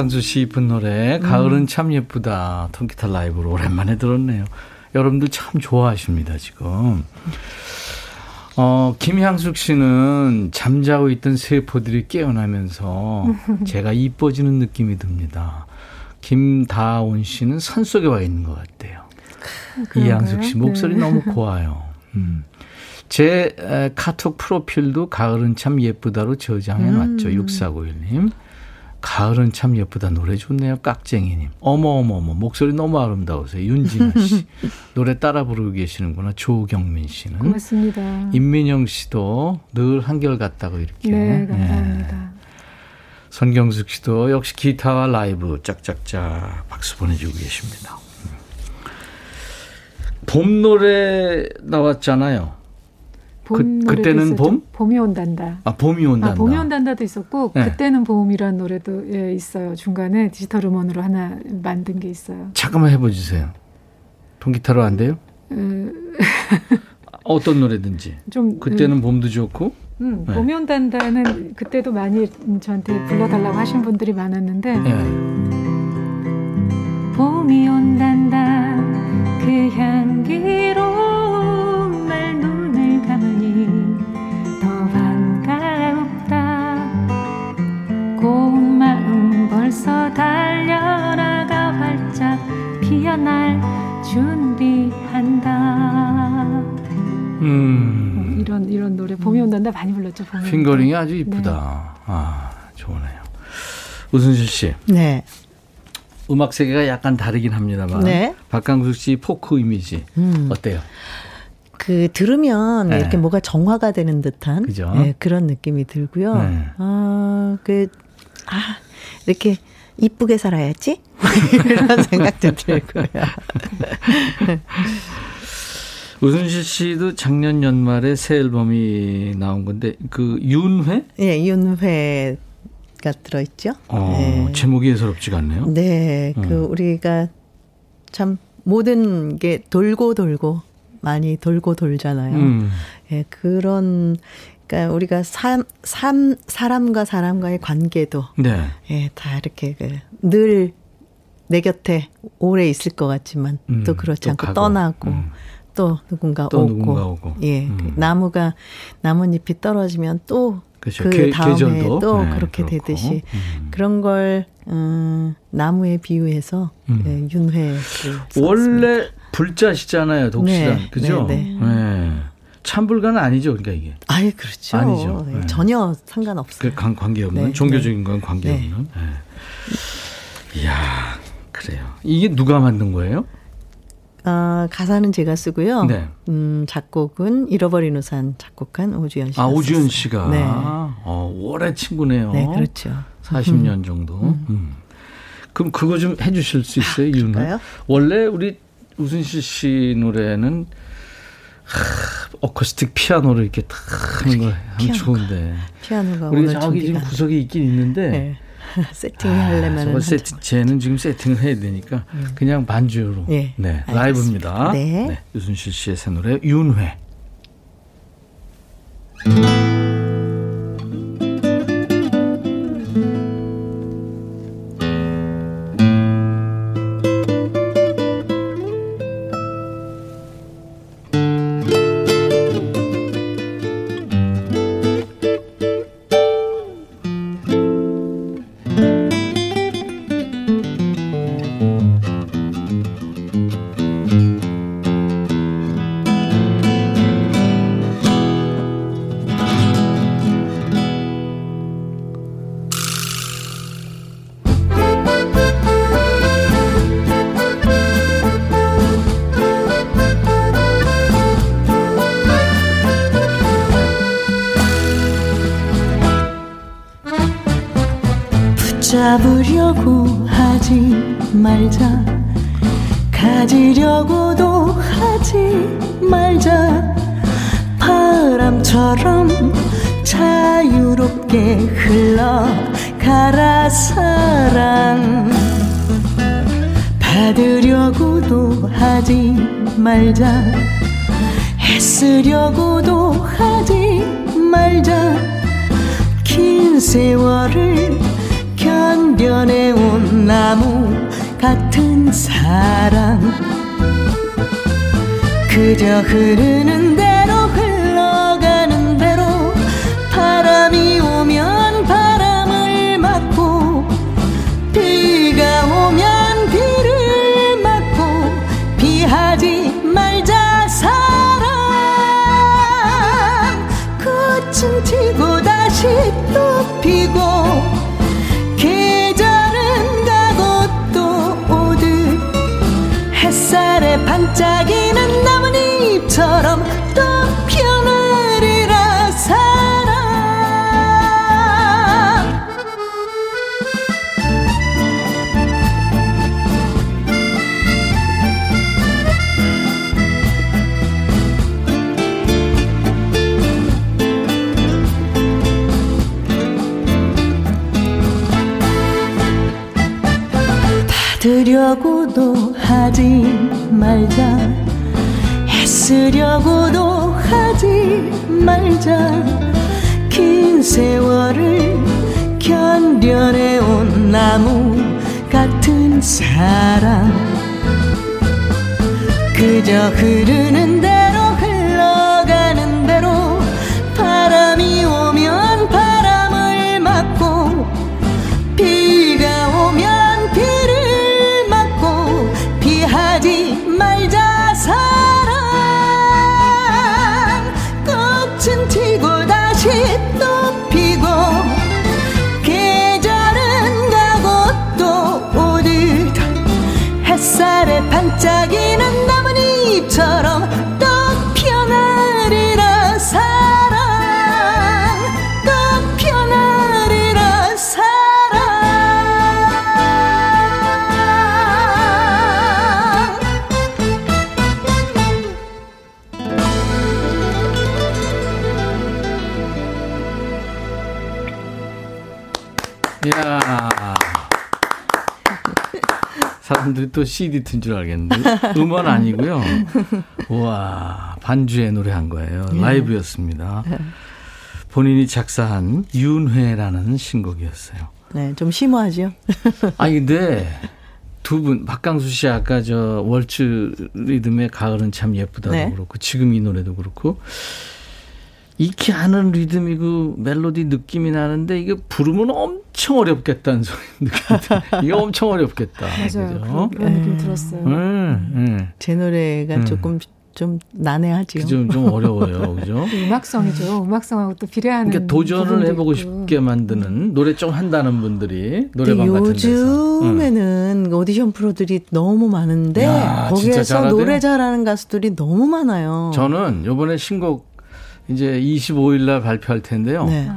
[0.00, 4.46] 박강수 씨 이쁜 노래 가을은 참 예쁘다 통기타 라이브로 오랜만에 들었네요.
[4.94, 7.04] 여러분들 참 좋아하십니다 지금.
[8.56, 13.26] 어, 김향숙 씨는 잠자고 있던 세포들이 깨어나면서
[13.66, 15.66] 제가 이뻐지는 느낌이 듭니다.
[16.22, 19.02] 김다온 씨는 산 속에 와 있는 것 같아요.
[19.96, 21.00] 이양숙 씨 목소리 네.
[21.00, 21.82] 너무 고와요.
[22.14, 22.44] 음.
[23.10, 23.54] 제
[23.96, 27.28] 카톡 프로필도 가을은 참 예쁘다로 저장해 놨죠.
[27.28, 27.46] 음.
[27.46, 28.32] 6491님.
[29.00, 30.10] 가을은 참 예쁘다.
[30.10, 30.76] 노래 좋네요.
[30.78, 31.50] 깍쟁이님.
[31.60, 32.34] 어머어머어머.
[32.34, 33.62] 목소리 너무 아름다우세요.
[33.64, 34.46] 윤진아 씨.
[34.94, 36.32] 노래 따라 부르고 계시는구나.
[36.36, 37.38] 조경민 씨는.
[37.38, 38.30] 고맙습니다.
[38.32, 41.10] 임민영 씨도 늘 한결 같다고 이렇게.
[41.10, 42.16] 네, 감사합니다.
[42.16, 42.30] 네.
[43.30, 47.96] 선경숙 씨도 역시 기타와 라이브 짝짝짝 박수 보내주고 계십니다.
[50.26, 52.59] 봄 노래 나왔잖아요.
[53.56, 54.42] 봄 그, 그때는 있었죠.
[54.42, 54.62] 봄?
[54.72, 55.58] 봄이 온단다.
[55.64, 56.32] 아, 봄이 온단다.
[56.32, 57.64] 아, 봄이 온단다도 있었고, 네.
[57.64, 59.74] 그때는 봄이라는 노래도 예, 있어요.
[59.74, 62.50] 중간에 디지털 음원으로 하나 만든 게 있어요.
[62.54, 63.50] 잠깐만 해보 주세요.
[64.38, 65.18] 통기타로 안 돼요?
[67.24, 68.16] 어떤 노래든지.
[68.30, 69.72] 좀 그때는 음, 봄도 좋고.
[70.00, 70.34] 음, 네.
[70.34, 72.28] 봄이 온단다는 그때도 많이
[72.60, 74.78] 저한테 불러달라고 하신 분들이 많았는데.
[74.78, 74.92] 네.
[77.16, 78.76] 봄이 온단다
[79.44, 80.09] 그 향
[93.10, 93.60] 피어날
[94.04, 95.50] 준비한다.
[97.42, 98.36] 음.
[98.38, 100.24] 어, 이런 이런 노래 봄이 온단다 많이 불렀죠.
[100.26, 101.50] 봄이 핑거링이 아주 이쁘다.
[101.50, 102.02] 네.
[102.06, 103.20] 아 좋네요.
[104.12, 104.74] 우순실 씨.
[104.86, 105.24] 네.
[106.30, 108.36] 음악 세계가 약간 다르긴 합니다만 네.
[108.48, 110.48] 박강숙 씨 포크 이미지 음.
[110.48, 110.78] 어때요?
[111.72, 113.00] 그 들으면 네.
[113.00, 116.34] 이렇게 뭐가 정화가 되는 듯한 네, 그런 느낌이 들고요.
[116.36, 116.64] 네.
[116.78, 117.88] 아그
[118.46, 118.76] 아,
[119.26, 119.56] 이렇게
[120.00, 121.00] 이쁘게 살아야지?
[121.52, 123.06] 이런 생각도 들고요.
[126.20, 131.06] 우순실 씨도 작년 연말에 새 앨범이 나온 건데 그 윤회?
[131.18, 132.36] 예, 윤회가
[133.22, 133.72] 들어있죠.
[133.88, 134.52] 어, 네.
[134.52, 135.66] 제목이 예사롭지가 않네요.
[135.66, 136.70] 네, 그 음.
[136.70, 137.28] 우리가
[138.10, 140.60] 참 모든 게 돌고 돌고
[141.00, 142.36] 많이 돌고 돌잖아요.
[142.36, 142.70] 음.
[143.12, 144.16] 예, 그런
[144.70, 148.66] 그러니까 우리가 삶, 삶, 사람과 사람과의 관계도 네.
[148.90, 149.88] 예, 다 이렇게 그
[150.22, 150.72] 늘
[151.48, 152.08] 내 곁에
[152.38, 154.54] 오래 있을 것 같지만 음, 또 그렇지 또 않고 가고.
[154.54, 155.30] 떠나고 음.
[155.74, 157.34] 또 누군가 또 오고, 누군가 오고.
[157.42, 157.76] 예 음.
[157.76, 158.54] 그 나무가
[159.00, 161.02] 나뭇잎이 떨어지면 또 그렇죠.
[161.10, 161.98] 그 다음에 계절도.
[161.98, 162.86] 또 네, 그렇게 그렇고.
[162.86, 163.68] 되듯이 음.
[163.72, 167.02] 그런 걸 음, 나무에 비유해서 음.
[167.04, 167.74] 예, 윤회
[168.40, 171.26] 원래 불자시잖아요 독시단 네, 그죠?
[171.26, 171.66] 네, 네.
[171.66, 172.12] 네.
[172.62, 173.94] 참불가는 아니죠, 그러니까 이게.
[174.06, 174.76] 아예 그렇죠.
[174.76, 175.26] 아니죠.
[175.28, 175.46] 네.
[175.46, 176.72] 전혀 상관없어요.
[176.74, 177.52] 그 관계 없는 네.
[177.52, 178.70] 종교적인 건 관계 네.
[178.72, 178.88] 없는.
[178.94, 180.60] 네.
[180.62, 181.18] 이야
[181.52, 181.86] 그래요.
[182.02, 183.24] 이게 누가 만든 거예요?
[184.24, 185.84] 어, 가사는 제가 쓰고요.
[185.84, 186.08] 네.
[186.28, 189.42] 음, 작곡은 잃어버린 우산 작곡한 오주연 씨가.
[189.42, 190.28] 아, 오주연 씨가.
[190.28, 190.42] 네.
[190.44, 192.32] 어, 오래 친구네요.
[192.32, 192.92] 네, 그렇죠.
[193.22, 193.82] 40년 음.
[193.82, 194.20] 정도.
[194.20, 194.46] 음.
[194.50, 194.76] 음.
[195.52, 197.60] 그럼 그거 좀 해주실 수 있어요, 아, 윤아?
[197.86, 198.58] 원래 우리
[198.98, 200.66] 우순실 씨 노래는
[202.40, 203.78] 어쿠스틱 피아노를 이렇게 탁
[204.24, 205.54] 하는 걸 하면 좋은데.
[205.82, 208.08] 피아노가 우리 저기 지금 구석에 있긴 있는데.
[208.10, 208.38] 네.
[208.92, 212.28] 세팅 하려면 아, 세팅, 쟤는 지금 세팅을 해야 되니까 음.
[212.36, 214.70] 그냥 반주로 네, 네 라이브입니다.
[214.72, 215.06] 네.
[215.08, 215.18] 네.
[215.34, 216.96] 유순실 씨의 새 노래 윤회.
[219.24, 219.89] 그
[324.60, 325.86] 지고 다시
[326.34, 327.19] 또 피고
[362.10, 363.22] 받으려고도 하지
[363.70, 364.38] 말자.
[365.48, 369.10] 애쓰려고도 하지 말자.
[370.08, 371.78] 긴 세월을
[372.38, 374.76] 견뎌내온 나무
[375.30, 377.12] 같은 사랑
[379.34, 380.99] 그저 흐르는 대
[436.92, 438.16] 또 CD 튼 줄 알겠는데.
[438.56, 439.40] 음원 아니고요.
[440.28, 442.46] 우와, 반주에 노래한 거예요.
[442.52, 443.64] 라이브였습니다.
[444.70, 447.88] 본인이 작사한 윤회라는 신곡이었어요.
[448.14, 449.12] 네, 좀 심오하죠.
[449.76, 450.48] 아니, 근데
[451.22, 455.70] 두 분, 박강수 씨 아까 저 월츠 리듬의 가을은 참 예쁘다도 네.
[455.70, 457.18] 그렇고, 지금 이 노래도 그렇고,
[458.58, 464.62] 익히 하는 리듬이고 멜로디 느낌이 나는데 이게 부르면 엄 청 어렵겠다는 소리 느낌이 들어요.
[464.82, 465.84] 이게 엄청 어렵겠다.
[466.16, 466.40] 맞아요.
[466.40, 466.70] 그죠?
[466.74, 467.60] 그런, 느낌 들었어요.
[467.60, 468.68] 음, 음.
[468.78, 469.64] 제 노래가 음.
[469.66, 469.98] 조금
[470.34, 471.44] 좀 난해하지요.
[471.44, 472.56] 좀, 좀 어려워요.
[472.56, 472.86] 그죠?
[473.06, 473.84] 음악성이죠.
[473.84, 474.90] 음악성하고 또 비례하는.
[474.90, 476.20] 그러니까 도전을 해보고 있고.
[476.20, 480.00] 싶게 만드는 노래 좀 한다는 분들이 노래방 같은 데서.
[480.02, 480.08] 응.
[480.08, 483.88] 요즘에는 오디션 프로들이 너무 많은데 야, 거기에서.
[483.90, 486.12] 노래 잘하는 가수들이 너무 많아요.
[486.14, 487.46] 저는 요번에 신곡
[488.08, 490.06] 이제 25일 날 발표할 텐데요.
[490.06, 490.30] 네.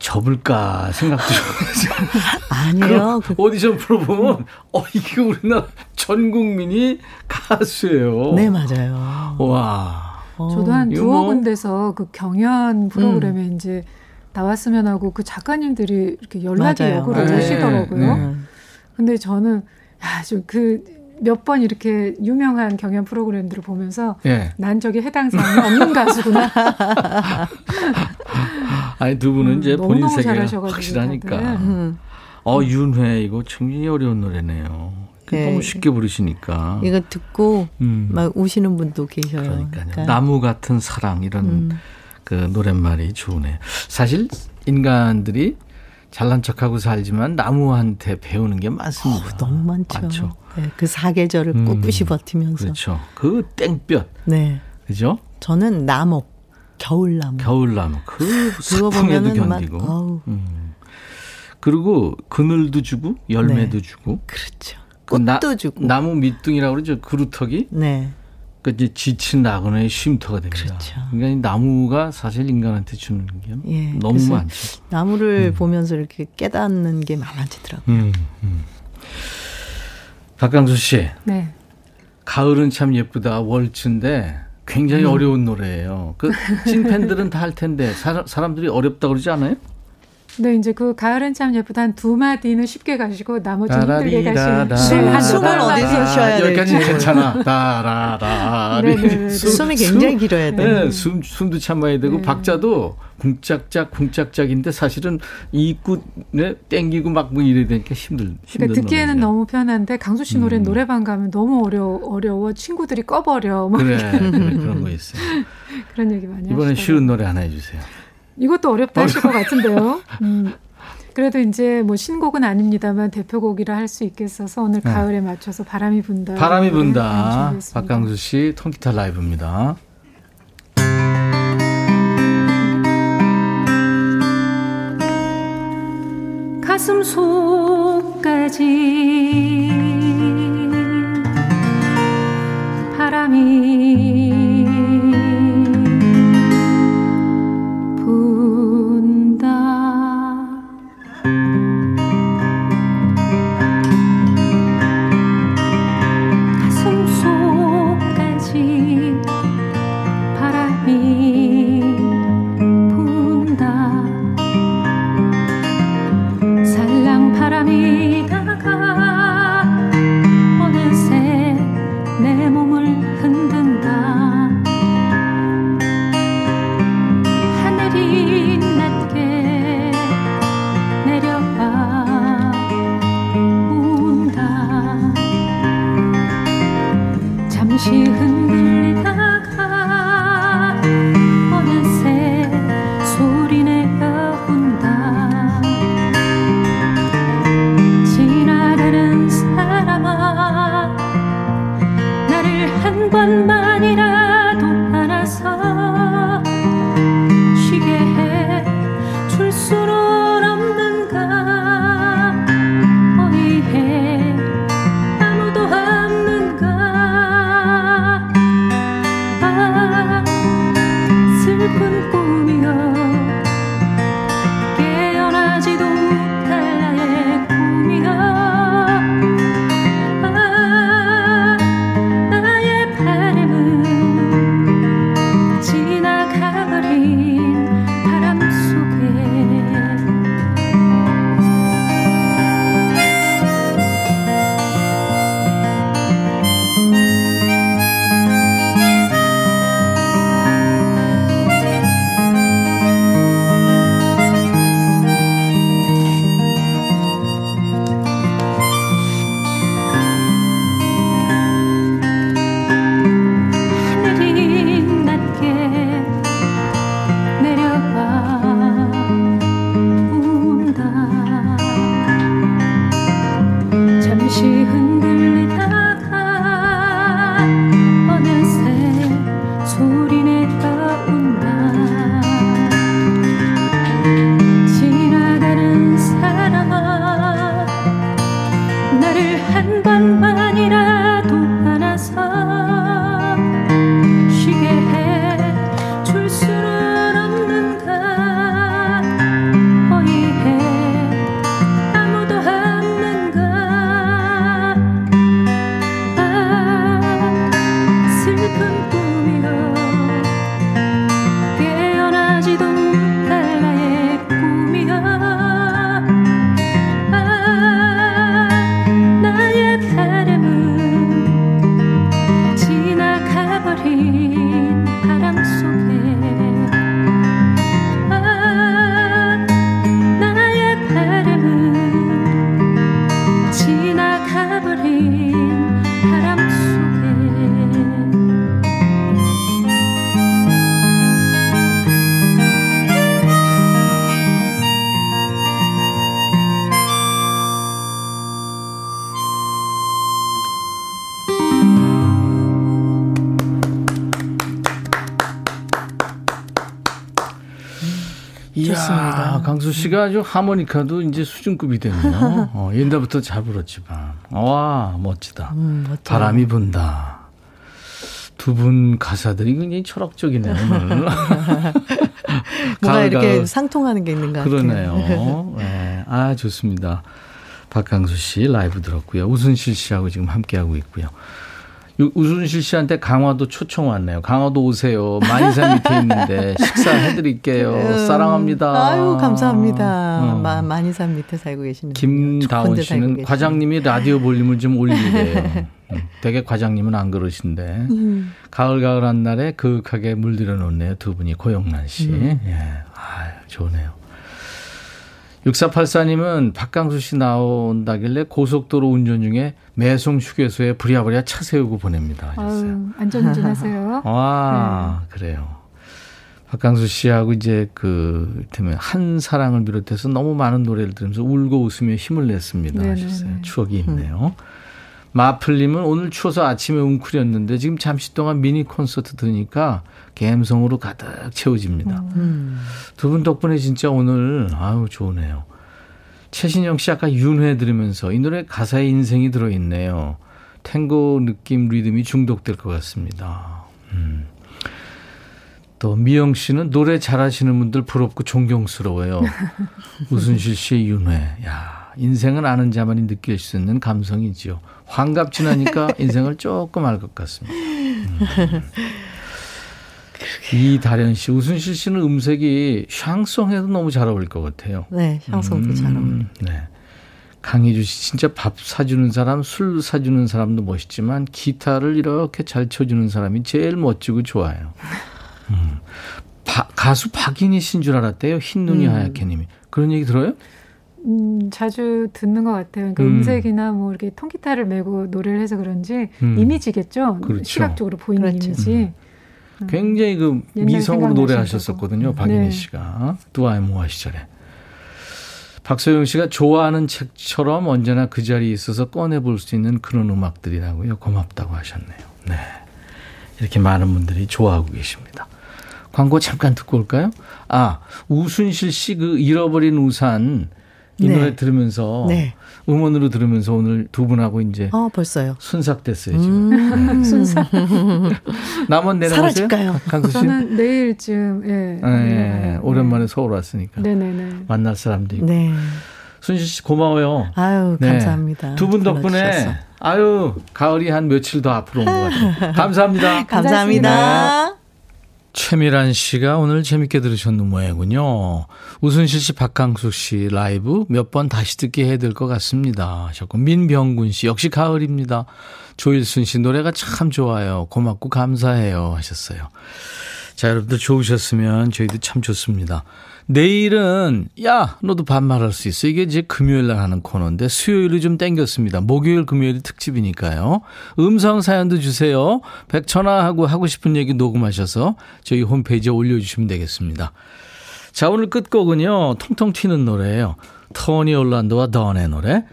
[0.00, 1.24] 접을까 생각도.
[3.22, 6.98] 그 오디션 프로 보면 어 이게 우리나라 전 국민이
[7.28, 8.32] 가수예요.
[8.34, 9.36] 네 맞아요.
[9.38, 10.10] 와.
[10.36, 13.84] 저도 한 두어 뭐- 군데서 그 경연 프로그램에 이제
[14.32, 16.96] 나왔으면 하고 그 작가님들이 이렇게 연락이 맞아요.
[17.00, 18.16] 역으로 네, 오시더라고요.
[18.16, 18.34] 네.
[18.96, 19.62] 근데 저는
[20.02, 24.54] 야, 좀그 몇 번 이렇게 유명한 경연 프로그램들을 보면서 예.
[24.56, 26.48] 난 저기 해당 사항이 없는 가수구나.
[29.00, 31.40] 아니 두 분은 음, 이제 본인 세계가 확실하니까.
[31.40, 31.56] 다들.
[31.66, 31.98] 음.
[32.44, 34.92] 어 윤회 이거 굉장히 어려운 노래네요.
[35.24, 35.46] 그 네.
[35.46, 36.80] 너무 쉽게 부르시니까.
[36.84, 38.08] 이거 듣고 음.
[38.12, 39.42] 막 우시는 분도 계셔요.
[39.42, 39.70] 그러니까요.
[39.70, 41.70] 그러니까 나무 같은 사랑 이런 음.
[42.24, 43.56] 그 노랫말이 좋으네요.
[43.88, 44.28] 사실
[44.66, 45.56] 인간들이
[46.10, 49.24] 잘난 척하고 살지만 나무한테 배우는 게 많습니다.
[49.24, 50.00] 어우, 너무 많죠.
[50.00, 50.32] 많죠.
[50.56, 52.64] 네, 그 사계절을 음, 꿋꿋이 버티면서.
[52.64, 53.00] 그렇죠.
[53.14, 54.60] 그 땡볕, 네.
[54.86, 55.18] 그죠?
[55.38, 56.39] 저는 나목,
[56.80, 57.36] 겨울나무.
[57.36, 58.26] 겨울나무 그
[58.56, 59.78] 그거 사풍에도 보면은 막, 견디고.
[59.78, 60.20] 어우.
[60.28, 60.74] 음.
[61.60, 63.82] 그리고 그늘도 주고 열매도 네.
[63.82, 64.18] 주고.
[64.26, 64.80] 그렇죠.
[65.04, 65.84] 그 나- 꽃도 주고.
[65.86, 67.00] 나무 밑둥이라고 그러죠.
[67.00, 67.68] 그루터기.
[67.70, 68.10] 네.
[68.62, 70.64] 그 이제 지친 나그네의 쉼터가 됩니다.
[70.66, 70.94] 그렇죠.
[71.10, 74.82] 그러니까 이 나무가 사실 인간한테 주는 게 예, 너무 많죠.
[74.90, 77.96] 나무를 보면서 이렇게 깨닫는 게 만만치더라고요.
[77.96, 78.12] 음,
[78.42, 78.64] 음.
[80.36, 81.54] 박강수 씨, 네.
[82.26, 84.36] 가을은 참 예쁘다 월츠인데
[84.70, 85.10] 굉장히 음.
[85.10, 86.14] 어려운 노래예요.
[86.16, 86.30] 그
[86.66, 89.56] 찐팬들은 다 할 텐데 사, 사람들이 어렵다 그러지 않아요?
[90.40, 94.74] 근데 이제 그 가을은 참 예쁘다 한 두 마디는 쉽게 가시고 나머지 힘들게 가시는.
[94.76, 95.48] 숨- 한 숨을.
[95.58, 96.44] 어디서 쉬어야 될지.
[96.62, 97.42] 여기까지 괜찮아.
[97.42, 98.80] 따라라.
[98.82, 99.28] 네, 네, 네.
[99.28, 100.84] 숨이 굉장히 길어야 돼요.
[100.84, 102.22] 네, 숨, 숨도 참아야 되고 네.
[102.22, 105.18] 박자도 궁짝짝 궁짝짝인데 사실은
[105.52, 109.26] 이끝에 땡기고 막 뭐 이래야 되니까 힘들 힘든 그러니까 듣기에는 노래죠.
[109.26, 110.62] 너무 편한데 강수 씨 노래 음.
[110.62, 115.20] 노래방 가면 너무 어려워 어려워 친구들이 꺼버려 뭐 그래, 그래 그런 거 있어요.
[115.94, 116.74] 그런 얘기 많이 이번에.
[116.74, 117.80] 쉬운 노래 하나 해주세요.
[118.40, 119.04] 이것도 어렵다 어.
[119.04, 120.00] 하실 것 같은데요.
[120.22, 120.52] 음.
[121.14, 124.90] 그래도 이제 뭐 신곡은 아닙니다만 대표곡이라 할 수 있겠어서 오늘 네.
[124.92, 126.34] 가을에 맞춰서 바람이 분다.
[126.36, 127.52] 바람이 분다.
[127.52, 129.76] 네, 박강수 씨 통기타 라이브입니다.
[136.62, 138.60] 가슴 속까지
[142.96, 144.29] 바람이
[359.42, 362.50] 강수 씨가 아주 하모니카도 이제 수준급이 됐네요.
[362.54, 364.12] 어, 옛날부터 잘 불었지만.
[364.30, 365.52] 와, 멋지다.
[365.54, 367.18] 음, 바람이 분다.
[368.38, 370.54] 두 분 가사들이 굉장히 철학적이네요.
[372.80, 374.50] 뭔가 이렇게 상통하는 게 있는 것 같아요.
[374.62, 375.54] 그러네요.
[375.58, 376.04] 네.
[376.08, 377.02] 아, 좋습니다.
[377.68, 379.26] 박강수 씨 라이브 들었고요.
[379.26, 381.08] 우순실 씨하고 지금 함께하고 있고요.
[382.14, 384.22] 우순실 씨한테 강화도 초청 왔네요.
[384.22, 385.18] 강화도 오세요.
[385.20, 387.72] 만이산 밑에 있는데 식사해드릴게요.
[387.74, 388.86] 음, 사랑합니다.
[388.88, 390.20] 아유 감사합니다.
[390.22, 390.40] 어.
[390.42, 395.66] 마, 만이산 밑에 살고 계시는 김다원 씨는 과장님이 라디오 볼륨을 좀 올리래요.
[395.92, 398.32] 음, 되게 과장님은 안 그러신데 음.
[398.50, 400.94] 가을 가을한 날에 그윽하게 물들여 놓네요.
[400.96, 402.08] 두 분이 고영란 씨.
[402.08, 402.40] 음.
[402.46, 402.54] 예,
[402.94, 403.99] 아 좋네요.
[405.46, 412.34] 6484님은 박강수 씨 나온다길래 고속도로 운전 중에 매송 휴게소에 부랴부랴 차 세우고 보냅니다.
[412.36, 414.02] 아유, 안전운전하세요.
[414.04, 415.16] 와, 네.
[415.16, 415.60] 그래요.
[416.48, 422.26] 박강수 씨하고 이제 그, 때문에 한 사랑을 비롯해서 너무 많은 노래를 들으면서 울고 웃으며 힘을
[422.26, 422.82] 냈습니다.
[422.82, 423.02] 네네네.
[423.02, 423.30] 하셨어요.
[423.42, 424.34] 추억이 있네요.
[424.36, 424.44] 음.
[425.12, 429.82] 마플님은 오늘 추워서 아침에 웅크렸는데 지금 잠시 동안 미니 콘서트 들으니까
[430.28, 432.02] 감성으로 가득 채워집니다.
[432.16, 432.60] 음.
[432.96, 435.44] 두분 덕분에 진짜 오늘 아유 좋으네요.
[436.30, 440.16] 최신영 씨 아까 윤회 들으면서 이 노래 가사에 인생이 들어있네요.
[440.62, 443.64] 탱고 느낌 리듬이 중독될 것 같습니다.
[443.92, 444.26] 음.
[445.78, 449.22] 또 미영 씨는 노래 잘하시는 분들 부럽고 존경스러워요.
[450.10, 451.14] 우순실 씨의 윤회.
[451.46, 454.60] 야, 인생은 아는 자만이 느낄 수 있는 감성이지요.
[454.84, 457.56] 환갑 지나니까 인생을 조금 알 것 같습니다.
[457.56, 458.62] 음.
[460.52, 464.86] 이다련 씨, 우순실 씨는 음색이 샹송에도 너무 잘 어울릴 것 같아요.
[464.90, 466.24] 네, 샹송도 음, 잘 어울려요.
[466.42, 466.62] 네.
[467.42, 473.44] 강희주 씨, 진짜 밥 사주는 사람, 술 사주는 사람도 멋있지만 기타를 이렇게 잘 쳐주는 사람이
[473.44, 474.72] 제일 멋지고 좋아요.
[475.50, 475.78] 음.
[476.44, 478.38] 바, 가수 박인희 씨인 줄 알았대요.
[478.38, 478.92] 흰 눈이 음.
[478.92, 479.46] 하얗게 님이.
[479.70, 480.34] 그런 얘기 들어요?
[481.06, 482.92] 음, 자주 듣는 것 같아요.
[482.94, 483.22] 그러니까 음.
[483.22, 486.38] 색이나뭐 이렇게 통기타를 메고 노래를 해서 그런지 음.
[486.38, 487.20] 이미지겠죠.
[487.22, 487.44] 그렇죠.
[487.44, 488.46] 시각적으로 보이는 그렇죠.
[488.46, 488.72] 이미지.
[488.72, 488.94] 음.
[489.68, 492.14] 굉장히 그 미성으로 노래하셨었거든요.
[492.14, 492.50] 박인희 네.
[492.50, 494.26] 씨가 뚜아의 모아 시절에.
[495.62, 500.96] 박소영 씨가 좋아하는 책처럼 언제나 그 자리에 있어서 꺼내볼 수 있는 그런 음악들이라고요.
[500.96, 501.98] 고맙다고 하셨네요.
[502.28, 502.36] 네.
[503.38, 505.28] 이렇게 많은 분들이 좋아하고 계십니다.
[505.92, 507.10] 광고 잠깐 듣고 올까요?
[507.48, 510.48] 아, 우순실 씨 그 잃어버린 우산
[510.98, 511.16] 이 네.
[511.16, 512.34] 노래 들으면서 네.
[512.70, 515.36] 음원으로 들으면서 오늘 두 분하고 이제 어, 벌써요.
[515.38, 516.52] 순삭됐어요, 지금.
[516.52, 516.98] 음.
[516.98, 517.04] 네.
[517.04, 517.46] 순삭.
[518.68, 519.22] 남원 내려가세요?
[519.48, 519.80] 사라질까요?
[519.88, 520.12] 강수 씨?
[520.14, 521.50] 저는 내일쯤 예.
[521.50, 522.58] 네, 네.
[522.62, 523.80] 오랜만에 서울 왔으니까.
[523.80, 524.44] 네네네.
[524.48, 525.26] 만날 사람도 있고.
[525.26, 525.52] 네.
[526.20, 527.28] 순실 씨 고마워요.
[527.34, 527.88] 아유, 네.
[527.92, 528.54] 감사합니다.
[528.54, 532.52] 두 분 덕분에 아유, 가을이 한 며칠 더 앞으로 온 것 같아요.
[532.54, 533.24] 감사합니다.
[533.26, 534.59] 감사합니다.
[535.32, 538.46] 최미란 씨가 오늘 재밌게 들으셨는 모양이군요.
[538.80, 543.06] 우순실 씨, 박강숙 씨 라이브 몇 번 다시 듣게 해야 될 것 같습니다.
[543.08, 545.26] 하셨고, 민병군 씨, 역시 가을입니다.
[545.76, 547.66] 조일순 씨 노래가 참 좋아요.
[547.70, 548.92] 고맙고 감사해요.
[548.96, 549.48] 하셨어요.
[550.40, 552.84] 자, 여러분들 좋으셨으면 저희도 참 좋습니다.
[553.26, 555.86] 내일은 야 너도 반말할 수 있어.
[555.86, 558.80] 이게 이제 금요일 날 하는 코너인데 수요일이 좀 땡겼습니다.
[558.80, 560.62] 목요일 금요일 특집이니까요.
[560.98, 562.40] 음성 사연도 주세요.
[562.68, 567.12] 백천 형하고 하고 싶은 얘기 녹음하셔서 저희 홈페이지에 올려주시면 되겠습니다.
[567.92, 569.16] 자 오늘 끝곡은요.
[569.18, 570.36] 통통 튀는 노래예요.
[570.72, 572.46] 토니 올란도와 던의 노래.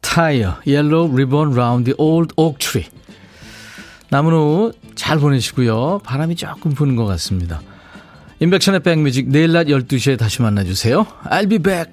[0.00, 2.86] Tie a Yellow Ribbon Round Old Oak Tree
[4.10, 7.60] 나무는 잘 보내시고요 바람이 조금 부는 것 같습니다
[8.40, 11.06] 인백션의 백뮤직 내일 낮 12시에 다시 만나주세요.
[11.30, 11.90] I'll be back.